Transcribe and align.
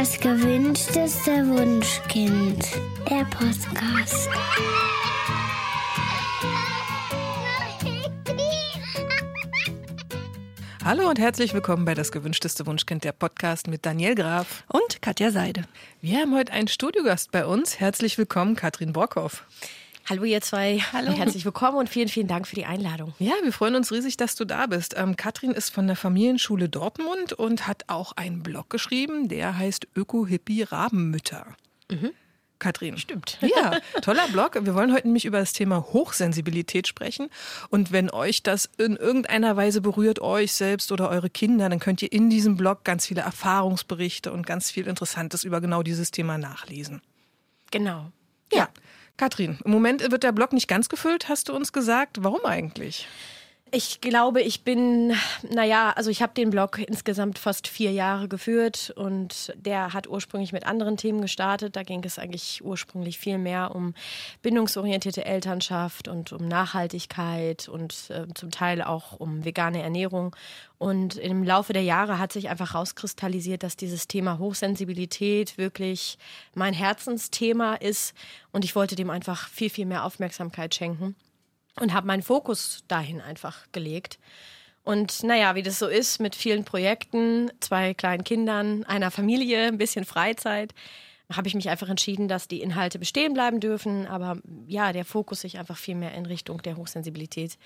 Das 0.00 0.18
gewünschteste 0.18 1.46
Wunschkind. 1.46 2.64
Der 3.10 3.22
Podcast. 3.24 4.30
Hallo 10.82 11.06
und 11.10 11.18
herzlich 11.18 11.52
willkommen 11.52 11.84
bei 11.84 11.92
Das 11.92 12.12
gewünschteste 12.12 12.64
Wunschkind, 12.64 13.04
der 13.04 13.12
Podcast 13.12 13.68
mit 13.68 13.84
Daniel 13.84 14.14
Graf. 14.14 14.64
Und 14.68 15.02
Katja 15.02 15.32
Seide. 15.32 15.64
Wir 16.00 16.20
haben 16.20 16.34
heute 16.34 16.54
einen 16.54 16.68
Studiogast 16.68 17.30
bei 17.30 17.44
uns. 17.44 17.78
Herzlich 17.78 18.16
willkommen, 18.16 18.56
Katrin 18.56 18.94
Borkhoff. 18.94 19.44
Hallo 20.10 20.24
ihr 20.24 20.40
zwei, 20.40 20.80
hallo. 20.92 21.12
Herzlich 21.12 21.44
willkommen 21.44 21.78
und 21.78 21.88
vielen, 21.88 22.08
vielen 22.08 22.26
Dank 22.26 22.48
für 22.48 22.56
die 22.56 22.64
Einladung. 22.64 23.14
Ja, 23.20 23.34
wir 23.44 23.52
freuen 23.52 23.76
uns 23.76 23.92
riesig, 23.92 24.16
dass 24.16 24.34
du 24.34 24.44
da 24.44 24.66
bist. 24.66 24.96
Ähm, 24.98 25.14
Katrin 25.14 25.52
ist 25.52 25.70
von 25.72 25.86
der 25.86 25.94
Familienschule 25.94 26.68
Dortmund 26.68 27.32
und 27.32 27.68
hat 27.68 27.84
auch 27.86 28.10
einen 28.16 28.42
Blog 28.42 28.70
geschrieben, 28.70 29.28
der 29.28 29.56
heißt 29.56 29.86
Öko-Hippie 29.94 30.64
Rabenmütter. 30.64 31.54
Mhm. 31.92 32.10
Katrin. 32.58 32.98
Stimmt. 32.98 33.38
Ja, 33.40 33.78
toller 34.02 34.26
Blog. 34.26 34.58
Wir 34.60 34.74
wollen 34.74 34.92
heute 34.92 35.06
nämlich 35.06 35.26
über 35.26 35.38
das 35.38 35.52
Thema 35.52 35.80
Hochsensibilität 35.92 36.88
sprechen. 36.88 37.28
Und 37.68 37.92
wenn 37.92 38.10
euch 38.10 38.42
das 38.42 38.68
in 38.78 38.96
irgendeiner 38.96 39.56
Weise 39.56 39.80
berührt, 39.80 40.18
euch 40.18 40.52
selbst 40.52 40.90
oder 40.90 41.08
eure 41.08 41.30
Kinder, 41.30 41.68
dann 41.68 41.78
könnt 41.78 42.02
ihr 42.02 42.10
in 42.10 42.30
diesem 42.30 42.56
Blog 42.56 42.82
ganz 42.82 43.06
viele 43.06 43.20
Erfahrungsberichte 43.20 44.32
und 44.32 44.44
ganz 44.44 44.72
viel 44.72 44.88
Interessantes 44.88 45.44
über 45.44 45.60
genau 45.60 45.84
dieses 45.84 46.10
Thema 46.10 46.36
nachlesen. 46.36 47.00
Genau. 47.70 48.10
Ja. 48.52 48.58
ja. 48.58 48.68
Katrin, 49.20 49.58
im 49.66 49.70
Moment 49.70 50.10
wird 50.10 50.22
der 50.22 50.32
Blog 50.32 50.54
nicht 50.54 50.66
ganz 50.66 50.88
gefüllt, 50.88 51.28
hast 51.28 51.50
du 51.50 51.54
uns 51.54 51.74
gesagt. 51.74 52.24
Warum 52.24 52.42
eigentlich? 52.46 53.06
Ich 53.72 54.00
glaube, 54.00 54.42
ich 54.42 54.64
bin, 54.64 55.14
naja, 55.48 55.92
also 55.94 56.10
ich 56.10 56.22
habe 56.22 56.34
den 56.34 56.50
Blog 56.50 56.78
insgesamt 56.78 57.38
fast 57.38 57.68
vier 57.68 57.92
Jahre 57.92 58.26
geführt 58.26 58.92
und 58.96 59.52
der 59.54 59.92
hat 59.92 60.08
ursprünglich 60.08 60.52
mit 60.52 60.66
anderen 60.66 60.96
Themen 60.96 61.20
gestartet. 61.20 61.76
Da 61.76 61.84
ging 61.84 62.02
es 62.02 62.18
eigentlich 62.18 62.64
ursprünglich 62.64 63.18
viel 63.18 63.38
mehr 63.38 63.72
um 63.72 63.94
bindungsorientierte 64.42 65.24
Elternschaft 65.24 66.08
und 66.08 66.32
um 66.32 66.48
Nachhaltigkeit 66.48 67.68
und 67.68 68.10
äh, 68.10 68.26
zum 68.34 68.50
Teil 68.50 68.82
auch 68.82 69.20
um 69.20 69.44
vegane 69.44 69.82
Ernährung. 69.82 70.34
Und 70.78 71.16
im 71.16 71.44
Laufe 71.44 71.72
der 71.72 71.84
Jahre 71.84 72.18
hat 72.18 72.32
sich 72.32 72.48
einfach 72.48 72.74
rauskristallisiert, 72.74 73.62
dass 73.62 73.76
dieses 73.76 74.08
Thema 74.08 74.40
Hochsensibilität 74.40 75.58
wirklich 75.58 76.18
mein 76.54 76.74
Herzensthema 76.74 77.74
ist 77.76 78.14
und 78.50 78.64
ich 78.64 78.74
wollte 78.74 78.96
dem 78.96 79.10
einfach 79.10 79.48
viel, 79.48 79.70
viel 79.70 79.86
mehr 79.86 80.04
Aufmerksamkeit 80.04 80.74
schenken 80.74 81.14
und 81.78 81.92
habe 81.92 82.06
meinen 82.06 82.22
Fokus 82.22 82.84
dahin 82.88 83.20
einfach 83.20 83.66
gelegt. 83.72 84.18
Und 84.82 85.22
naja, 85.22 85.54
wie 85.54 85.62
das 85.62 85.78
so 85.78 85.86
ist 85.86 86.20
mit 86.20 86.34
vielen 86.34 86.64
Projekten, 86.64 87.50
zwei 87.60 87.94
kleinen 87.94 88.24
Kindern, 88.24 88.84
einer 88.84 89.10
Familie, 89.10 89.66
ein 89.66 89.78
bisschen 89.78 90.04
Freizeit, 90.04 90.74
habe 91.32 91.46
ich 91.46 91.54
mich 91.54 91.68
einfach 91.68 91.88
entschieden, 91.88 92.28
dass 92.28 92.48
die 92.48 92.60
Inhalte 92.60 92.98
bestehen 92.98 93.34
bleiben 93.34 93.60
dürfen, 93.60 94.06
aber 94.06 94.38
ja, 94.66 94.92
der 94.92 95.04
Fokus 95.04 95.42
sich 95.42 95.58
einfach 95.58 95.76
viel 95.76 95.94
mehr 95.94 96.14
in 96.14 96.26
Richtung 96.26 96.60
der 96.62 96.76
Hochsensibilität 96.76 97.56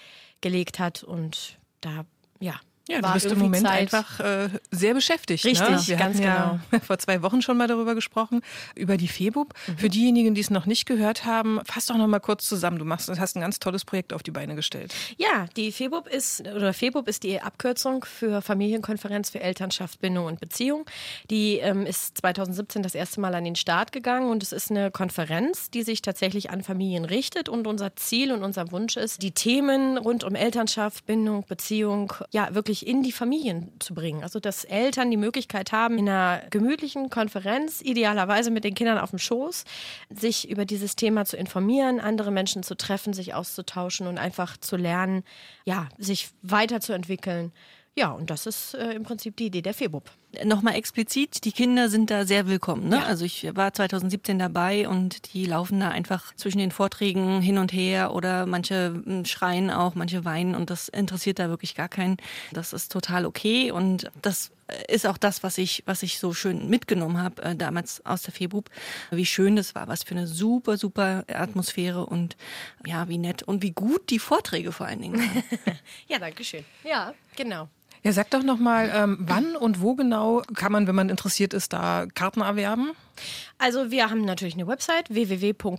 gelegt 0.41 0.79
hat 0.79 1.03
und 1.03 1.59
da, 1.81 2.05
ja, 2.41 2.61
ja, 2.89 3.01
du 3.01 3.13
bist 3.13 3.27
im 3.27 3.39
Moment 3.39 3.67
Zeit. 3.67 3.95
einfach 3.95 4.21
äh, 4.21 4.49
sehr 4.71 4.95
beschäftigt. 4.95 5.45
Ne? 5.45 5.51
Richtig, 5.51 5.69
ne? 5.69 5.87
Wir 5.87 5.97
ganz 5.97 6.19
genau. 6.19 6.29
Ja 6.29 6.61
vor 6.85 6.99
zwei 6.99 7.23
Wochen 7.23 7.43
schon 7.43 7.57
mal 7.57 7.67
darüber 7.67 7.95
gesprochen, 7.95 8.43
über 8.75 8.97
die 8.97 9.09
FEBUB. 9.09 9.53
Mhm. 9.67 9.79
Für 9.79 9.89
diejenigen, 9.89 10.35
die 10.35 10.41
es 10.41 10.51
noch 10.51 10.67
nicht 10.67 10.87
gehört 10.87 11.25
haben, 11.25 11.61
fass 11.65 11.87
doch 11.87 11.97
noch 11.97 12.07
mal 12.07 12.21
kurz 12.21 12.47
zusammen. 12.47 12.79
Du 12.79 12.85
machst, 12.85 13.09
hast 13.09 13.37
ein 13.37 13.41
ganz 13.41 13.59
tolles 13.59 13.85
Projekt 13.85 14.13
auf 14.13 14.23
die 14.23 14.31
Beine 14.31 14.55
gestellt. 14.55 14.95
Ja, 15.17 15.47
die 15.57 15.73
FEBUB 15.73 16.09
ist, 16.09 16.43
oder 16.43 16.73
FEBUB 16.73 17.09
ist 17.09 17.23
die 17.23 17.41
Abkürzung 17.41 18.05
für 18.05 18.43
Familienkonferenz 18.43 19.31
für 19.31 19.41
Elternschaft, 19.41 20.01
Bindung 20.01 20.27
und 20.27 20.41
Beziehung. 20.41 20.85
Die 21.31 21.59
ähm, 21.59 21.87
ist 21.87 22.19
2017 22.19 22.83
das 22.83 22.95
erste 22.95 23.21
Mal 23.21 23.35
an 23.35 23.45
den 23.45 23.57
Start 23.57 23.93
gegangen 23.93 24.31
und 24.31 24.43
es 24.43 24.53
ist 24.53 24.71
eine 24.71 24.91
Konferenz, 24.91 25.71
die 25.71 25.83
sich 25.83 26.03
tatsächlich 26.03 26.51
an 26.51 26.63
Familien 26.63 27.05
richtet 27.05 27.49
und 27.49 27.67
unser 27.67 27.97
Ziel 27.97 28.33
und 28.33 28.43
unser 28.43 28.71
Wunsch 28.73 28.97
ist, 28.97 29.23
die 29.23 29.33
Themen 29.33 29.99
rund 29.99 30.25
um 30.25 30.35
Elternschaft, 30.35 31.07
Bindung, 31.07 31.45
Beziehung, 31.47 32.13
ja, 32.33 32.55
wirklich 32.55 32.74
in 32.83 33.03
die 33.03 33.13
Familien 33.13 33.25
Familien 33.25 33.73
zu 33.79 33.95
bringen. 33.95 34.23
Also, 34.23 34.39
dass 34.39 34.65
Eltern 34.65 35.11
die 35.11 35.17
Möglichkeit 35.17 35.73
haben, 35.73 35.99
in 35.99 36.09
einer 36.09 36.43
gemütlichen 36.51 37.11
Konferenz, 37.11 37.81
idealerweise 37.81 38.51
mit 38.51 38.65
den 38.65 38.75
Kindern 38.75 38.99
auf 38.99 39.11
dem 39.11 39.19
Schoß, 39.19 39.65
sich 40.11 40.49
über 40.51 40.65
dieses 40.65 40.97
Thema 40.97 41.25
zu 41.25 41.37
informieren, 41.37 42.01
andere 42.01 42.31
Menschen 42.31 42.63
zu 42.63 42.77
treffen, 42.77 43.13
sich 43.13 43.35
auszutauschen 43.35 44.07
und 44.07 44.19
einfach 44.19 44.57
zu 44.57 44.77
lernen, 44.77 45.25
ja, 45.65 45.89
sich 45.99 46.31
weiterzuentwickeln. 46.43 47.53
Ja, 47.97 48.11
und 48.11 48.29
das 48.31 48.47
ist 48.47 48.75
äh, 48.75 48.93
im 48.93 49.05
Prinzip 49.05 49.37
die 49.37 49.47
Idee 49.47 49.63
der 49.63 49.73
FEBUB. 49.73 50.11
Nochmal 50.43 50.75
explizit, 50.75 51.45
die 51.45 51.53
Kinder 51.53 51.89
sind 51.89 52.11
da 52.11 52.27
sehr 52.27 52.49
willkommen. 52.49 52.89
Ne? 52.89 52.97
Ja. 52.97 53.05
Also 53.05 53.25
ich 53.25 53.55
war 53.55 53.73
2017 53.73 54.37
dabei 54.37 54.89
und 54.89 55.33
die 55.33 55.47
laufen 55.47 55.79
da 55.79 55.91
einfach 55.91 56.35
zwischen 56.35 56.59
den 56.59 56.73
Vorträgen 56.73 57.41
hin 57.41 57.57
und 57.57 57.73
her 57.73 58.13
oder 58.13 58.47
manche 58.47 59.01
hm, 59.05 59.25
schreien 59.27 59.71
auch, 59.71 59.95
manche 59.95 60.25
weinen 60.25 60.57
und 60.57 60.71
das 60.71 60.89
interessiert 60.89 61.39
da 61.39 61.49
wirklich 61.49 61.77
gar 61.77 61.89
keinen. 61.89 62.17
Das 62.53 62.73
ist 62.73 62.91
total 62.91 63.27
okay 63.27 63.71
und 63.71 64.11
das 64.23 64.51
ist 64.89 65.07
auch 65.07 65.19
das, 65.19 65.45
was 65.45 65.59
ich, 65.59 65.85
was 65.87 66.03
ich 66.03 66.19
so 66.19 66.33
schön 66.33 66.69
mitgenommen 66.69 67.19
habe 67.19 67.43
äh, 67.43 67.55
damals 67.55 68.05
aus 68.05 68.23
der 68.23 68.33
FEBUB, 68.33 68.71
wie 69.13 69.27
schön 69.27 69.55
das 69.55 69.77
war, 69.77 69.87
was 69.87 70.03
für 70.03 70.17
eine 70.17 70.27
super, 70.27 70.79
super 70.79 71.25
Atmosphäre 71.29 72.07
und 72.07 72.37
ja, 72.85 73.09
wie 73.09 73.19
nett 73.19 73.45
und 73.45 73.63
wie 73.63 73.73
gut 73.73 74.11
die 74.11 74.19
Vorträge 74.19 74.73
vor 74.73 74.87
allen 74.87 75.03
Dingen 75.03 75.21
waren. 75.21 75.45
ja, 76.09 76.19
danke 76.19 76.43
schön. 76.43 76.65
Ja, 76.83 77.15
genau. 77.37 77.69
Ja, 78.05 78.13
sag 78.13 78.31
doch 78.31 78.43
nochmal, 78.43 78.93
ähm, 78.95 79.17
wann 79.21 79.57
und 79.57 79.81
wo 79.81 79.95
genau 79.95 80.43
kann 80.55 80.71
man, 80.73 80.87
wenn 80.87 80.95
man 80.95 81.09
interessiert 81.09 81.55
ist, 81.55 81.73
da 81.73 82.05
Karten 82.15 82.43
erwerben? 82.43 82.91
Also 83.57 83.91
wir 83.91 84.11
haben 84.11 84.27
natürlich 84.27 84.53
eine 84.53 84.67
Website 84.67 85.09
www.febub.de 85.09 85.73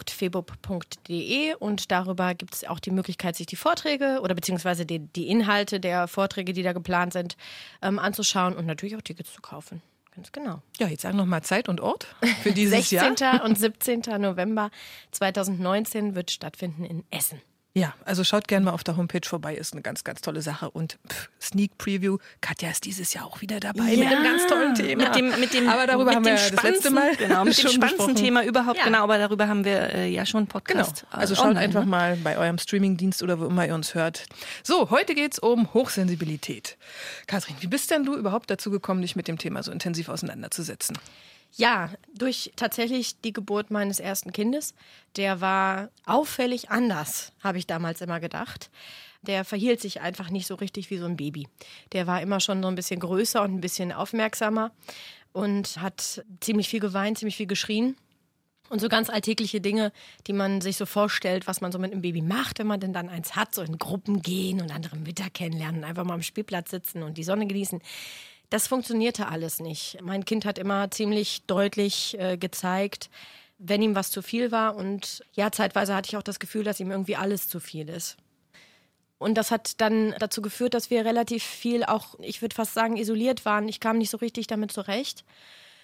und 1.59 1.91
darüber 1.91 2.33
gibt 2.33 2.55
es 2.55 2.63
auch 2.63 2.79
die 2.79 2.89
Möglichkeit, 2.89 3.35
sich 3.35 3.45
die 3.45 3.55
Vorträge 3.55 4.21
oder 4.23 4.33
beziehungsweise 4.33 4.87
die, 4.87 4.99
die 4.99 5.27
Inhalte 5.27 5.79
der 5.79 6.07
Vorträge, 6.07 6.53
die 6.53 6.63
da 6.63 6.73
geplant 6.73 7.13
sind, 7.13 7.37
ähm, 7.83 7.99
anzuschauen 7.99 8.55
und 8.55 8.65
natürlich 8.65 8.95
auch 8.95 9.03
Tickets 9.03 9.31
zu 9.31 9.41
kaufen. 9.43 9.83
Ganz 10.15 10.31
genau. 10.31 10.63
Ja, 10.79 10.87
jetzt 10.87 11.03
sagen 11.03 11.17
nochmal 11.17 11.43
Zeit 11.43 11.69
und 11.69 11.79
Ort 11.79 12.07
für 12.41 12.53
dieses 12.53 12.89
16. 12.89 13.15
Jahr. 13.19 13.43
und 13.43 13.55
17. 13.55 14.01
November 14.17 14.71
2019 15.11 16.15
wird 16.15 16.31
stattfinden 16.31 16.85
in 16.85 17.03
Essen. 17.11 17.39
Ja, 17.77 17.93
also 18.05 18.23
schaut 18.23 18.47
gerne 18.47 18.63
mal 18.63 18.71
auf 18.71 18.85
der 18.85 18.95
Homepage 18.95 19.27
vorbei, 19.27 19.53
ist 19.53 19.73
eine 19.73 19.81
ganz, 19.81 20.05
ganz 20.05 20.21
tolle 20.21 20.41
Sache. 20.41 20.69
Und 20.69 20.97
pff, 21.09 21.29
Sneak 21.41 21.77
Preview, 21.77 22.19
Katja 22.39 22.69
ist 22.69 22.85
dieses 22.85 23.13
Jahr 23.13 23.25
auch 23.25 23.41
wieder 23.41 23.59
dabei 23.59 23.91
ja, 23.91 23.99
mit 23.99 24.07
einem 24.07 24.23
ganz 24.23 24.47
tollen 24.47 24.75
Thema. 24.75 25.03
Mit 25.03 25.15
dem, 25.15 25.39
mit 25.41 25.53
dem, 25.53 25.67
aber 25.67 25.85
darüber 25.85 26.15
haben 26.15 26.23
wir 26.23 26.35
das 26.35 26.63
letzte 26.63 26.89
Mal 26.89 27.17
genau, 27.17 27.43
mit 27.43 27.57
dem 27.61 27.69
spannendsten 27.69 28.15
Thema 28.15 28.45
überhaupt, 28.45 28.77
ja. 28.77 28.85
genau, 28.85 29.03
aber 29.03 29.17
darüber 29.17 29.49
haben 29.49 29.65
wir 29.65 29.93
äh, 29.93 30.07
ja 30.07 30.25
schon 30.25 30.47
Podcast. 30.47 31.01
Genau. 31.01 31.19
Also 31.21 31.33
äh, 31.33 31.35
schaut 31.35 31.47
online, 31.47 31.65
einfach 31.65 31.83
ne? 31.83 31.89
mal 31.89 32.15
bei 32.15 32.37
eurem 32.37 32.57
Streamingdienst 32.57 33.21
oder 33.21 33.41
wo 33.41 33.45
immer 33.45 33.67
ihr 33.67 33.75
uns 33.75 33.93
hört. 33.93 34.25
So, 34.63 34.89
heute 34.89 35.13
geht 35.13 35.33
es 35.33 35.39
um 35.39 35.73
Hochsensibilität. 35.73 36.77
Kathrin, 37.27 37.57
wie 37.59 37.67
bist 37.67 37.91
denn 37.91 38.05
du 38.05 38.15
überhaupt 38.15 38.49
dazu 38.49 38.71
gekommen, 38.71 39.01
dich 39.01 39.17
mit 39.17 39.27
dem 39.27 39.37
Thema 39.37 39.61
so 39.63 39.73
intensiv 39.73 40.07
auseinanderzusetzen? 40.07 40.97
Ja, 41.57 41.89
durch 42.13 42.51
tatsächlich 42.57 43.21
die 43.21 43.31
Geburt 43.31 43.71
meines 43.71 44.01
ersten 44.01 44.33
Kindes. 44.33 44.73
Der 45.15 45.39
war 45.39 45.89
auffällig 46.05 46.69
anders, 46.69 47.31
habe 47.41 47.57
ich 47.57 47.65
damals 47.65 48.01
immer 48.01 48.19
gedacht. 48.19 48.69
Der 49.21 49.45
verhielt 49.45 49.79
sich 49.79 50.01
einfach 50.01 50.29
nicht 50.29 50.47
so 50.47 50.55
richtig 50.55 50.89
wie 50.89 50.97
so 50.97 51.05
ein 51.05 51.15
Baby. 51.15 51.47
Der 51.93 52.07
war 52.07 52.21
immer 52.21 52.41
schon 52.41 52.61
so 52.61 52.67
ein 52.67 52.75
bisschen 52.75 52.99
größer 52.99 53.41
und 53.41 53.55
ein 53.55 53.61
bisschen 53.61 53.93
aufmerksamer 53.93 54.71
und 55.31 55.81
hat 55.81 56.23
ziemlich 56.41 56.67
viel 56.67 56.81
geweint, 56.81 57.19
ziemlich 57.19 57.37
viel 57.37 57.47
geschrien. 57.47 57.95
Und 58.67 58.81
so 58.81 58.89
ganz 58.89 59.09
alltägliche 59.09 59.61
Dinge, 59.61 59.91
die 60.25 60.33
man 60.33 60.59
sich 60.59 60.75
so 60.75 60.85
vorstellt, 60.85 61.47
was 61.47 61.61
man 61.61 61.71
so 61.71 61.77
mit 61.77 61.91
einem 61.91 62.01
Baby 62.01 62.21
macht, 62.21 62.59
wenn 62.59 62.67
man 62.67 62.79
denn 62.79 62.93
dann 62.93 63.09
eins 63.09 63.35
hat, 63.35 63.53
so 63.53 63.61
in 63.61 63.77
Gruppen 63.77 64.21
gehen 64.21 64.59
und 64.59 64.71
andere 64.71 64.97
Mütter 64.97 65.29
kennenlernen, 65.29 65.83
einfach 65.83 66.03
mal 66.03 66.15
am 66.15 66.23
Spielplatz 66.23 66.71
sitzen 66.71 67.03
und 67.03 67.17
die 67.17 67.23
Sonne 67.23 67.45
genießen. 67.45 67.79
Das 68.55 68.69
funktionierte 68.69 69.27
alles 69.27 69.59
nicht. 69.59 69.97
Mein 70.01 70.23
Kind 70.23 70.45
hat 70.45 70.57
immer 70.57 70.89
ziemlich 70.89 71.43
deutlich 71.45 72.15
äh, 72.17 72.37
gezeigt, 72.37 73.09
wenn 73.57 73.81
ihm 73.81 73.95
was 73.95 74.11
zu 74.11 74.21
viel 74.21 74.49
war. 74.49 74.77
Und 74.77 75.25
ja, 75.33 75.51
zeitweise 75.51 75.93
hatte 75.93 76.07
ich 76.07 76.15
auch 76.15 76.23
das 76.23 76.39
Gefühl, 76.39 76.63
dass 76.63 76.79
ihm 76.79 76.89
irgendwie 76.89 77.17
alles 77.17 77.49
zu 77.49 77.59
viel 77.59 77.89
ist. 77.89 78.15
Und 79.17 79.37
das 79.37 79.51
hat 79.51 79.81
dann 79.81 80.15
dazu 80.19 80.41
geführt, 80.41 80.73
dass 80.73 80.89
wir 80.89 81.03
relativ 81.03 81.43
viel 81.43 81.83
auch, 81.83 82.17
ich 82.21 82.41
würde 82.41 82.55
fast 82.55 82.73
sagen, 82.73 82.95
isoliert 82.95 83.43
waren. 83.43 83.67
Ich 83.67 83.81
kam 83.81 83.97
nicht 83.97 84.09
so 84.09 84.19
richtig 84.19 84.47
damit 84.47 84.71
zurecht. 84.71 85.25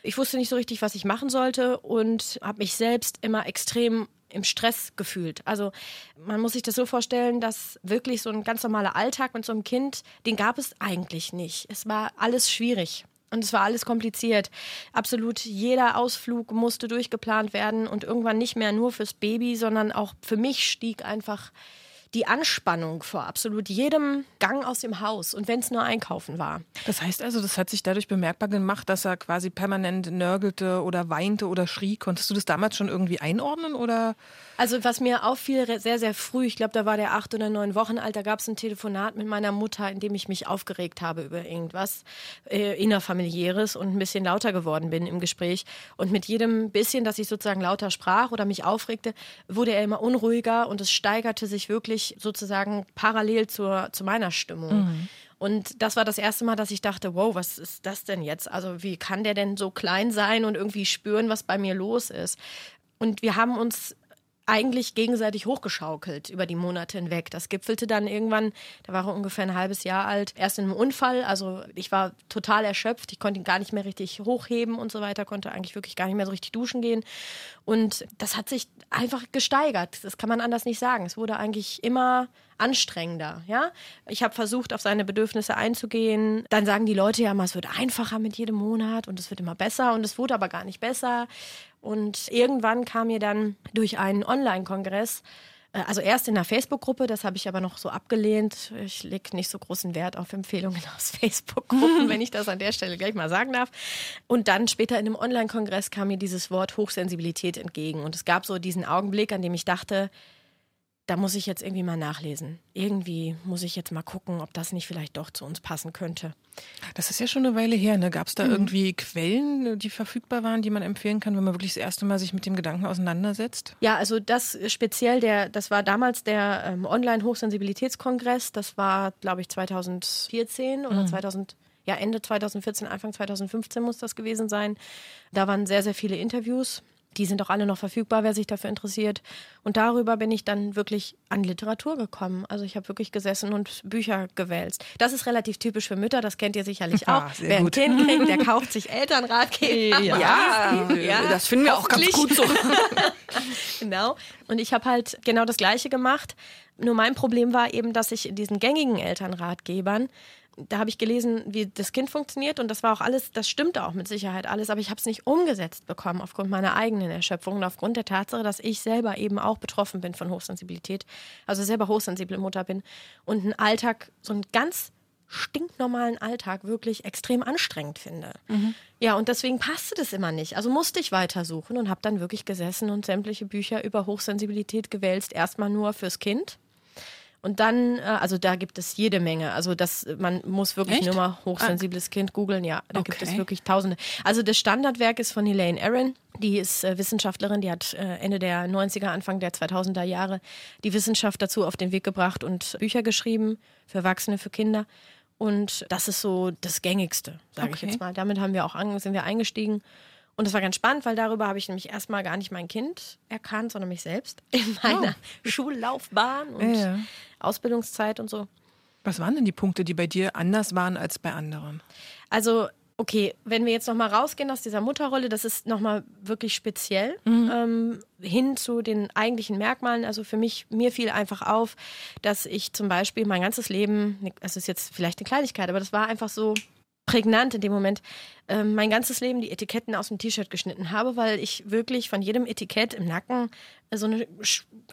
Ich 0.01 0.17
wusste 0.17 0.37
nicht 0.37 0.47
so 0.47 0.55
richtig, 0.55 0.81
was 0.81 0.95
ich 0.95 1.03
machen 1.03 1.29
sollte 1.29 1.77
und 1.77 2.39
habe 2.41 2.59
mich 2.59 2.75
selbst 2.75 3.17
immer 3.21 3.47
extrem 3.47 4.07
im 4.33 4.43
Stress 4.43 4.93
gefühlt. 4.95 5.45
Also 5.45 5.71
man 6.17 6.39
muss 6.39 6.53
sich 6.53 6.63
das 6.63 6.75
so 6.75 6.85
vorstellen, 6.85 7.41
dass 7.41 7.79
wirklich 7.83 8.21
so 8.21 8.29
ein 8.29 8.43
ganz 8.43 8.63
normaler 8.63 8.95
Alltag 8.95 9.33
mit 9.33 9.45
so 9.45 9.51
einem 9.51 9.63
Kind, 9.63 10.03
den 10.25 10.35
gab 10.35 10.57
es 10.57 10.75
eigentlich 10.79 11.33
nicht. 11.33 11.67
Es 11.69 11.87
war 11.87 12.11
alles 12.17 12.51
schwierig. 12.51 13.05
Und 13.33 13.45
es 13.45 13.53
war 13.53 13.61
alles 13.61 13.85
kompliziert. 13.85 14.51
Absolut 14.91 15.39
jeder 15.39 15.95
Ausflug 15.95 16.51
musste 16.51 16.89
durchgeplant 16.89 17.53
werden 17.53 17.87
und 17.87 18.03
irgendwann 18.03 18.37
nicht 18.37 18.57
mehr 18.57 18.73
nur 18.73 18.91
fürs 18.91 19.13
Baby, 19.13 19.55
sondern 19.55 19.93
auch 19.93 20.13
für 20.21 20.35
mich 20.35 20.69
stieg 20.69 21.05
einfach 21.05 21.53
die 22.13 22.27
Anspannung 22.27 23.03
vor 23.03 23.23
absolut 23.23 23.69
jedem 23.69 24.25
Gang 24.39 24.65
aus 24.65 24.79
dem 24.79 24.99
Haus 24.99 25.33
und 25.33 25.47
wenn 25.47 25.61
es 25.61 25.71
nur 25.71 25.81
einkaufen 25.81 26.39
war. 26.39 26.61
Das 26.85 27.01
heißt 27.01 27.21
also, 27.21 27.41
das 27.41 27.57
hat 27.57 27.69
sich 27.69 27.83
dadurch 27.83 28.09
bemerkbar 28.09 28.49
gemacht, 28.49 28.89
dass 28.89 29.05
er 29.05 29.15
quasi 29.15 29.49
permanent 29.49 30.11
nörgelte 30.11 30.83
oder 30.83 31.09
weinte 31.09 31.47
oder 31.47 31.67
schrie. 31.67 31.95
Konntest 31.95 32.29
du 32.29 32.33
das 32.33 32.43
damals 32.43 32.75
schon 32.75 32.89
irgendwie 32.89 33.21
einordnen 33.21 33.75
oder? 33.75 34.15
Also 34.57 34.83
was 34.83 34.99
mir 34.99 35.23
auffiel 35.23 35.79
sehr, 35.79 35.99
sehr 35.99 36.13
früh, 36.13 36.45
ich 36.45 36.57
glaube, 36.57 36.73
da 36.73 36.85
war 36.85 36.97
der 36.97 37.13
acht 37.13 37.33
oder 37.33 37.49
neun 37.49 37.75
Wochen 37.75 37.97
alt, 37.97 38.17
da 38.17 38.23
gab 38.23 38.39
es 38.39 38.47
ein 38.49 38.57
Telefonat 38.57 39.15
mit 39.15 39.27
meiner 39.27 39.53
Mutter, 39.53 39.89
in 39.89 40.01
dem 40.01 40.13
ich 40.13 40.27
mich 40.27 40.47
aufgeregt 40.47 41.01
habe 41.01 41.21
über 41.21 41.45
irgendwas 41.45 42.03
äh, 42.49 42.81
innerfamiliäres 42.81 43.77
und 43.77 43.95
ein 43.95 43.99
bisschen 43.99 44.25
lauter 44.25 44.51
geworden 44.51 44.89
bin 44.89 45.07
im 45.07 45.21
Gespräch. 45.21 45.65
Und 45.95 46.11
mit 46.11 46.25
jedem 46.25 46.71
bisschen, 46.71 47.05
dass 47.05 47.19
ich 47.19 47.29
sozusagen 47.29 47.61
lauter 47.61 47.89
sprach 47.89 48.31
oder 48.31 48.43
mich 48.43 48.65
aufregte, 48.65 49.13
wurde 49.47 49.71
er 49.71 49.83
immer 49.83 50.01
unruhiger 50.01 50.67
und 50.67 50.81
es 50.81 50.91
steigerte 50.91 51.47
sich 51.47 51.69
wirklich 51.69 52.00
sozusagen 52.17 52.85
parallel 52.95 53.47
zur, 53.47 53.89
zu 53.91 54.03
meiner 54.03 54.31
Stimmung. 54.31 54.85
Mhm. 54.85 55.09
Und 55.37 55.81
das 55.81 55.95
war 55.95 56.05
das 56.05 56.19
erste 56.19 56.45
Mal, 56.45 56.55
dass 56.55 56.69
ich 56.69 56.81
dachte, 56.81 57.15
wow, 57.15 57.33
was 57.33 57.57
ist 57.57 57.85
das 57.85 58.03
denn 58.03 58.21
jetzt? 58.21 58.51
Also 58.51 58.83
wie 58.83 58.97
kann 58.97 59.23
der 59.23 59.33
denn 59.33 59.57
so 59.57 59.71
klein 59.71 60.11
sein 60.11 60.45
und 60.45 60.55
irgendwie 60.55 60.85
spüren, 60.85 61.29
was 61.29 61.41
bei 61.41 61.57
mir 61.57 61.73
los 61.73 62.11
ist? 62.11 62.37
Und 62.99 63.23
wir 63.23 63.35
haben 63.35 63.57
uns 63.57 63.95
eigentlich 64.51 64.95
gegenseitig 64.95 65.45
hochgeschaukelt 65.45 66.29
über 66.29 66.45
die 66.45 66.55
Monate 66.55 66.97
hinweg. 66.97 67.31
Das 67.31 67.47
gipfelte 67.47 67.87
dann 67.87 68.05
irgendwann, 68.05 68.51
da 68.83 68.91
war 68.91 69.07
er 69.07 69.15
ungefähr 69.15 69.45
ein 69.45 69.55
halbes 69.55 69.85
Jahr 69.85 70.05
alt, 70.05 70.33
erst 70.35 70.59
in 70.59 70.65
einem 70.65 70.73
Unfall. 70.73 71.23
Also 71.23 71.63
ich 71.73 71.89
war 71.93 72.11
total 72.27 72.65
erschöpft, 72.65 73.13
ich 73.13 73.19
konnte 73.19 73.39
ihn 73.39 73.45
gar 73.45 73.59
nicht 73.59 73.71
mehr 73.71 73.85
richtig 73.85 74.19
hochheben 74.19 74.75
und 74.75 74.91
so 74.91 74.99
weiter, 74.99 75.23
konnte 75.23 75.53
eigentlich 75.53 75.75
wirklich 75.75 75.95
gar 75.95 76.07
nicht 76.07 76.15
mehr 76.15 76.25
so 76.25 76.31
richtig 76.31 76.51
duschen 76.51 76.81
gehen. 76.81 77.05
Und 77.63 78.05
das 78.17 78.35
hat 78.35 78.49
sich 78.49 78.67
einfach 78.89 79.23
gesteigert. 79.31 80.03
Das 80.03 80.17
kann 80.17 80.27
man 80.27 80.41
anders 80.41 80.65
nicht 80.65 80.79
sagen. 80.79 81.05
Es 81.05 81.15
wurde 81.15 81.37
eigentlich 81.37 81.81
immer 81.85 82.27
anstrengender. 82.57 83.41
Ja? 83.47 83.71
Ich 84.07 84.21
habe 84.21 84.33
versucht, 84.33 84.73
auf 84.73 84.81
seine 84.81 85.05
Bedürfnisse 85.05 85.55
einzugehen. 85.55 86.45
Dann 86.49 86.65
sagen 86.65 86.85
die 86.85 86.93
Leute 86.93 87.23
ja 87.23 87.31
immer, 87.31 87.45
es 87.45 87.55
wird 87.55 87.67
einfacher 87.79 88.19
mit 88.19 88.35
jedem 88.37 88.55
Monat 88.55 89.07
und 89.07 89.19
es 89.19 89.29
wird 89.29 89.39
immer 89.39 89.55
besser 89.55 89.93
und 89.93 90.05
es 90.05 90.17
wurde 90.17 90.33
aber 90.33 90.49
gar 90.49 90.65
nicht 90.65 90.79
besser. 90.79 91.27
Und 91.81 92.27
irgendwann 92.29 92.85
kam 92.85 93.07
mir 93.07 93.19
dann 93.19 93.55
durch 93.73 93.97
einen 93.97 94.23
Online-Kongress 94.23 95.23
äh, 95.73 95.79
also 95.87 96.01
erst 96.01 96.27
in 96.27 96.35
der 96.35 96.43
Facebook-Gruppe, 96.43 97.07
das 97.07 97.23
habe 97.23 97.37
ich 97.37 97.47
aber 97.47 97.61
noch 97.61 97.77
so 97.77 97.89
abgelehnt. 97.89 98.73
Ich 98.83 99.03
lege 99.03 99.35
nicht 99.35 99.49
so 99.49 99.59
großen 99.59 99.95
Wert 99.95 100.17
auf 100.17 100.33
Empfehlungen 100.33 100.81
aus 100.95 101.11
Facebook-Gruppen, 101.19 102.09
wenn 102.09 102.21
ich 102.21 102.31
das 102.31 102.47
an 102.47 102.59
der 102.59 102.71
Stelle 102.71 102.97
gleich 102.97 103.13
mal 103.13 103.29
sagen 103.29 103.53
darf. 103.53 103.71
Und 104.27 104.47
dann 104.47 104.67
später 104.67 104.99
in 104.99 105.05
einem 105.05 105.15
Online-Kongress 105.15 105.91
kam 105.91 106.09
mir 106.09 106.17
dieses 106.17 106.51
Wort 106.51 106.77
Hochsensibilität 106.77 107.57
entgegen. 107.57 108.03
Und 108.03 108.15
es 108.15 108.25
gab 108.25 108.45
so 108.45 108.59
diesen 108.59 108.85
Augenblick, 108.85 109.31
an 109.31 109.41
dem 109.41 109.53
ich 109.53 109.65
dachte, 109.65 110.09
da 111.07 111.17
muss 111.17 111.35
ich 111.35 111.45
jetzt 111.45 111.61
irgendwie 111.61 111.83
mal 111.83 111.97
nachlesen. 111.97 112.59
Irgendwie 112.73 113.35
muss 113.43 113.63
ich 113.63 113.75
jetzt 113.75 113.91
mal 113.91 114.03
gucken, 114.03 114.39
ob 114.39 114.53
das 114.53 114.71
nicht 114.71 114.87
vielleicht 114.87 115.17
doch 115.17 115.29
zu 115.29 115.45
uns 115.45 115.59
passen 115.59 115.93
könnte. 115.93 116.33
Das 116.93 117.09
ist 117.09 117.19
ja 117.19 117.27
schon 117.27 117.45
eine 117.45 117.55
Weile 117.55 117.75
her. 117.75 117.97
Ne? 117.97 118.09
Gab 118.11 118.27
es 118.27 118.35
da 118.35 118.45
mhm. 118.45 118.51
irgendwie 118.51 118.93
Quellen, 118.93 119.79
die 119.79 119.89
verfügbar 119.89 120.43
waren, 120.43 120.61
die 120.61 120.69
man 120.69 120.83
empfehlen 120.83 121.19
kann, 121.19 121.35
wenn 121.35 121.43
man 121.43 121.53
wirklich 121.53 121.73
das 121.73 121.83
erste 121.83 122.05
Mal 122.05 122.19
sich 122.19 122.33
mit 122.33 122.45
dem 122.45 122.55
Gedanken 122.55 122.85
auseinandersetzt? 122.85 123.75
Ja, 123.81 123.95
also 123.95 124.19
das 124.19 124.57
speziell, 124.67 125.19
der, 125.19 125.49
das 125.49 125.71
war 125.71 125.83
damals 125.83 126.23
der 126.23 126.63
ähm, 126.65 126.85
Online-Hochsensibilitätskongress. 126.85 128.51
Das 128.51 128.77
war, 128.77 129.11
glaube 129.21 129.41
ich, 129.41 129.49
2014 129.49 130.85
oder 130.85 131.03
mhm. 131.03 131.07
2000 131.07 131.55
ja, 131.85 131.95
Ende 131.95 132.21
2014, 132.21 132.87
Anfang 132.87 133.11
2015 133.11 133.81
muss 133.81 133.97
das 133.97 134.15
gewesen 134.15 134.49
sein. 134.49 134.77
Da 135.33 135.47
waren 135.47 135.65
sehr, 135.65 135.81
sehr 135.81 135.95
viele 135.95 136.15
Interviews 136.15 136.83
die 137.17 137.25
sind 137.25 137.41
auch 137.41 137.49
alle 137.49 137.65
noch 137.65 137.77
verfügbar, 137.77 138.23
wer 138.23 138.33
sich 138.33 138.47
dafür 138.47 138.69
interessiert. 138.69 139.21
Und 139.63 139.77
darüber 139.77 140.17
bin 140.17 140.31
ich 140.31 140.45
dann 140.45 140.75
wirklich 140.75 141.15
an 141.29 141.43
Literatur 141.43 141.97
gekommen. 141.97 142.45
Also 142.47 142.63
ich 142.63 142.75
habe 142.75 142.87
wirklich 142.87 143.11
gesessen 143.11 143.53
und 143.53 143.81
Bücher 143.83 144.27
gewälzt. 144.35 144.85
Das 144.97 145.11
ist 145.11 145.25
relativ 145.25 145.57
typisch 145.57 145.87
für 145.87 145.95
Mütter, 145.95 146.21
das 146.21 146.37
kennt 146.37 146.55
ihr 146.55 146.63
sicherlich 146.63 147.07
auch. 147.07 147.23
Ah, 147.23 147.31
wer 147.39 147.61
gut. 147.61 147.77
ein 147.77 147.97
Kind 147.97 148.07
kriegt, 148.07 148.29
der 148.29 148.37
kauft 148.45 148.71
sich 148.71 148.89
Elternratgeber. 148.89 149.99
Ja, 149.99 150.17
ja, 150.89 150.93
ja, 150.95 151.29
das 151.29 151.47
finden 151.47 151.65
wir 151.65 151.77
auch 151.77 151.87
ganz 151.87 152.11
gut 152.11 152.33
so. 152.33 152.43
genau. 153.79 154.15
Und 154.47 154.59
ich 154.59 154.73
habe 154.73 154.85
halt 154.85 155.19
genau 155.25 155.45
das 155.45 155.57
Gleiche 155.57 155.89
gemacht. 155.89 156.35
Nur 156.77 156.95
mein 156.95 157.13
Problem 157.13 157.53
war 157.53 157.73
eben, 157.73 157.93
dass 157.93 158.11
ich 158.11 158.27
in 158.27 158.35
diesen 158.35 158.59
gängigen 158.59 158.97
Elternratgebern 158.97 160.09
da 160.57 160.79
habe 160.79 160.89
ich 160.89 160.97
gelesen, 160.97 161.43
wie 161.45 161.67
das 161.67 161.91
Kind 161.91 162.09
funktioniert 162.09 162.59
und 162.59 162.67
das 162.67 162.83
war 162.83 162.93
auch 162.93 163.01
alles, 163.01 163.31
das 163.31 163.49
stimmte 163.49 163.85
auch 163.85 163.93
mit 163.93 164.07
Sicherheit 164.07 164.45
alles, 164.45 164.69
aber 164.69 164.81
ich 164.81 164.89
habe 164.89 164.99
es 164.99 165.05
nicht 165.05 165.25
umgesetzt 165.25 165.85
bekommen 165.87 166.21
aufgrund 166.21 166.49
meiner 166.49 166.75
eigenen 166.75 167.09
Erschöpfung 167.09 167.55
und 167.55 167.63
aufgrund 167.63 167.97
der 167.97 168.05
Tatsache, 168.05 168.43
dass 168.43 168.59
ich 168.59 168.81
selber 168.81 169.17
eben 169.17 169.39
auch 169.39 169.57
betroffen 169.57 170.01
bin 170.01 170.13
von 170.13 170.29
Hochsensibilität, 170.29 171.05
also 171.45 171.63
selber 171.63 171.87
hochsensible 171.87 172.37
Mutter 172.37 172.63
bin 172.63 172.83
und 173.25 173.43
einen 173.43 173.53
Alltag, 173.53 174.11
so 174.21 174.33
einen 174.33 174.45
ganz 174.51 174.91
stinknormalen 175.27 176.17
Alltag 176.17 176.65
wirklich 176.65 177.05
extrem 177.05 177.41
anstrengend 177.41 177.99
finde. 177.99 178.33
Mhm. 178.49 178.75
Ja, 178.99 179.15
und 179.15 179.29
deswegen 179.29 179.59
passte 179.59 179.95
das 179.95 180.11
immer 180.11 180.33
nicht. 180.33 180.57
Also 180.57 180.69
musste 180.69 180.99
ich 180.99 181.13
weitersuchen 181.13 181.77
und 181.77 181.89
habe 181.89 182.01
dann 182.03 182.19
wirklich 182.19 182.43
gesessen 182.43 182.89
und 182.89 183.05
sämtliche 183.05 183.45
Bücher 183.45 183.83
über 183.85 184.05
Hochsensibilität 184.05 184.91
gewälzt, 184.91 185.31
erstmal 185.31 185.69
nur 185.69 185.93
fürs 185.93 186.19
Kind 186.19 186.57
und 187.43 187.59
dann, 187.59 187.97
äh, 187.97 188.01
also 188.01 188.37
da 188.37 188.55
gibt 188.55 188.77
es 188.77 188.97
jede 188.97 189.19
Menge. 189.19 189.53
Also 189.53 189.73
das, 189.73 190.05
man 190.17 190.41
muss 190.45 190.77
wirklich 190.77 190.99
Echt? 190.99 191.07
nur 191.07 191.15
mal 191.15 191.37
hochsensibles 191.43 192.07
ah. 192.07 192.09
Kind 192.11 192.33
googeln. 192.33 192.63
Ja, 192.63 192.83
da 192.89 192.99
okay. 192.99 193.11
gibt 193.11 193.21
es 193.23 193.35
wirklich 193.35 193.63
Tausende. 193.63 193.97
Also 194.23 194.43
das 194.43 194.57
Standardwerk 194.57 195.19
ist 195.19 195.31
von 195.31 195.45
Elaine 195.47 195.81
Aaron. 195.81 196.15
Die 196.39 196.59
ist 196.59 196.83
äh, 196.83 196.97
Wissenschaftlerin, 196.97 197.61
die 197.61 197.71
hat 197.71 197.93
äh, 197.93 198.17
Ende 198.17 198.39
der 198.39 198.67
90er, 198.67 199.07
Anfang 199.07 199.39
der 199.39 199.51
2000er 199.51 200.03
Jahre 200.03 200.39
die 200.83 200.93
Wissenschaft 200.93 201.41
dazu 201.41 201.65
auf 201.65 201.77
den 201.77 201.91
Weg 201.91 202.03
gebracht 202.03 202.43
und 202.43 202.77
Bücher 202.79 203.03
geschrieben 203.03 203.57
für 203.85 203.99
Erwachsene, 203.99 204.37
für 204.37 204.49
Kinder. 204.49 204.85
Und 205.37 205.85
das 205.89 206.07
ist 206.07 206.21
so 206.21 206.51
das 206.61 206.83
Gängigste, 206.83 207.39
sage 207.55 207.69
okay. 207.69 207.77
ich 207.77 207.81
jetzt 207.81 207.99
mal. 207.99 208.13
Damit 208.13 208.39
haben 208.39 208.53
wir 208.53 208.63
auch 208.63 208.75
an, 208.75 208.97
sind 208.99 209.13
wir 209.13 209.23
eingestiegen. 209.23 209.81
Und 210.35 210.45
das 210.45 210.53
war 210.53 210.61
ganz 210.61 210.75
spannend, 210.75 211.05
weil 211.05 211.15
darüber 211.15 211.47
habe 211.47 211.57
ich 211.57 211.67
nämlich 211.67 211.89
erstmal 211.89 212.23
gar 212.23 212.37
nicht 212.37 212.51
mein 212.51 212.67
Kind 212.67 213.19
erkannt, 213.29 213.71
sondern 213.71 213.89
mich 213.89 214.01
selbst 214.01 214.41
in 214.51 214.77
meiner 214.83 215.15
oh. 215.43 215.49
Schullaufbahn 215.49 216.49
und 216.49 216.75
ja. 216.75 216.99
Ausbildungszeit 217.39 218.19
und 218.19 218.29
so. 218.29 218.47
Was 219.03 219.19
waren 219.19 219.35
denn 219.35 219.45
die 219.45 219.51
Punkte, 219.51 219.83
die 219.83 219.93
bei 219.93 220.07
dir 220.07 220.35
anders 220.35 220.75
waren 220.75 220.95
als 220.95 221.17
bei 221.17 221.33
anderen? 221.33 221.81
Also 222.29 222.67
okay, 223.01 223.33
wenn 223.45 223.65
wir 223.65 223.71
jetzt 223.71 223.87
nochmal 223.87 224.09
rausgehen 224.09 224.51
aus 224.51 224.61
dieser 224.61 224.79
Mutterrolle, 224.79 225.27
das 225.27 225.43
ist 225.43 225.65
nochmal 225.65 226.03
wirklich 226.21 226.53
speziell 226.53 227.17
mhm. 227.25 227.51
ähm, 227.51 227.99
hin 228.21 228.57
zu 228.57 228.83
den 228.83 229.09
eigentlichen 229.15 229.57
Merkmalen. 229.57 230.05
Also 230.05 230.23
für 230.23 230.37
mich, 230.37 230.67
mir 230.69 230.91
fiel 230.91 231.09
einfach 231.09 231.41
auf, 231.41 231.75
dass 232.21 232.45
ich 232.45 232.73
zum 232.73 232.89
Beispiel 232.89 233.25
mein 233.25 233.41
ganzes 233.41 233.69
Leben, 233.69 234.31
es 234.39 234.55
ist 234.55 234.67
jetzt 234.67 234.93
vielleicht 234.93 235.19
eine 235.19 235.27
Kleinigkeit, 235.27 235.67
aber 235.69 235.79
das 235.79 235.91
war 235.91 236.07
einfach 236.07 236.29
so 236.29 236.53
prägnant 237.07 237.55
in 237.55 237.61
dem 237.61 237.71
Moment, 237.71 238.03
äh, 238.51 238.63
mein 238.63 238.89
ganzes 238.89 239.19
Leben 239.19 239.41
die 239.41 239.51
Etiketten 239.51 239.95
aus 239.95 240.09
dem 240.09 240.17
T-Shirt 240.17 240.49
geschnitten 240.49 240.91
habe, 240.91 241.15
weil 241.15 241.39
ich 241.39 241.63
wirklich 241.65 242.09
von 242.09 242.21
jedem 242.21 242.45
Etikett 242.45 242.93
im 242.93 243.05
Nacken 243.05 243.49
so 243.93 244.05
eine 244.05 244.25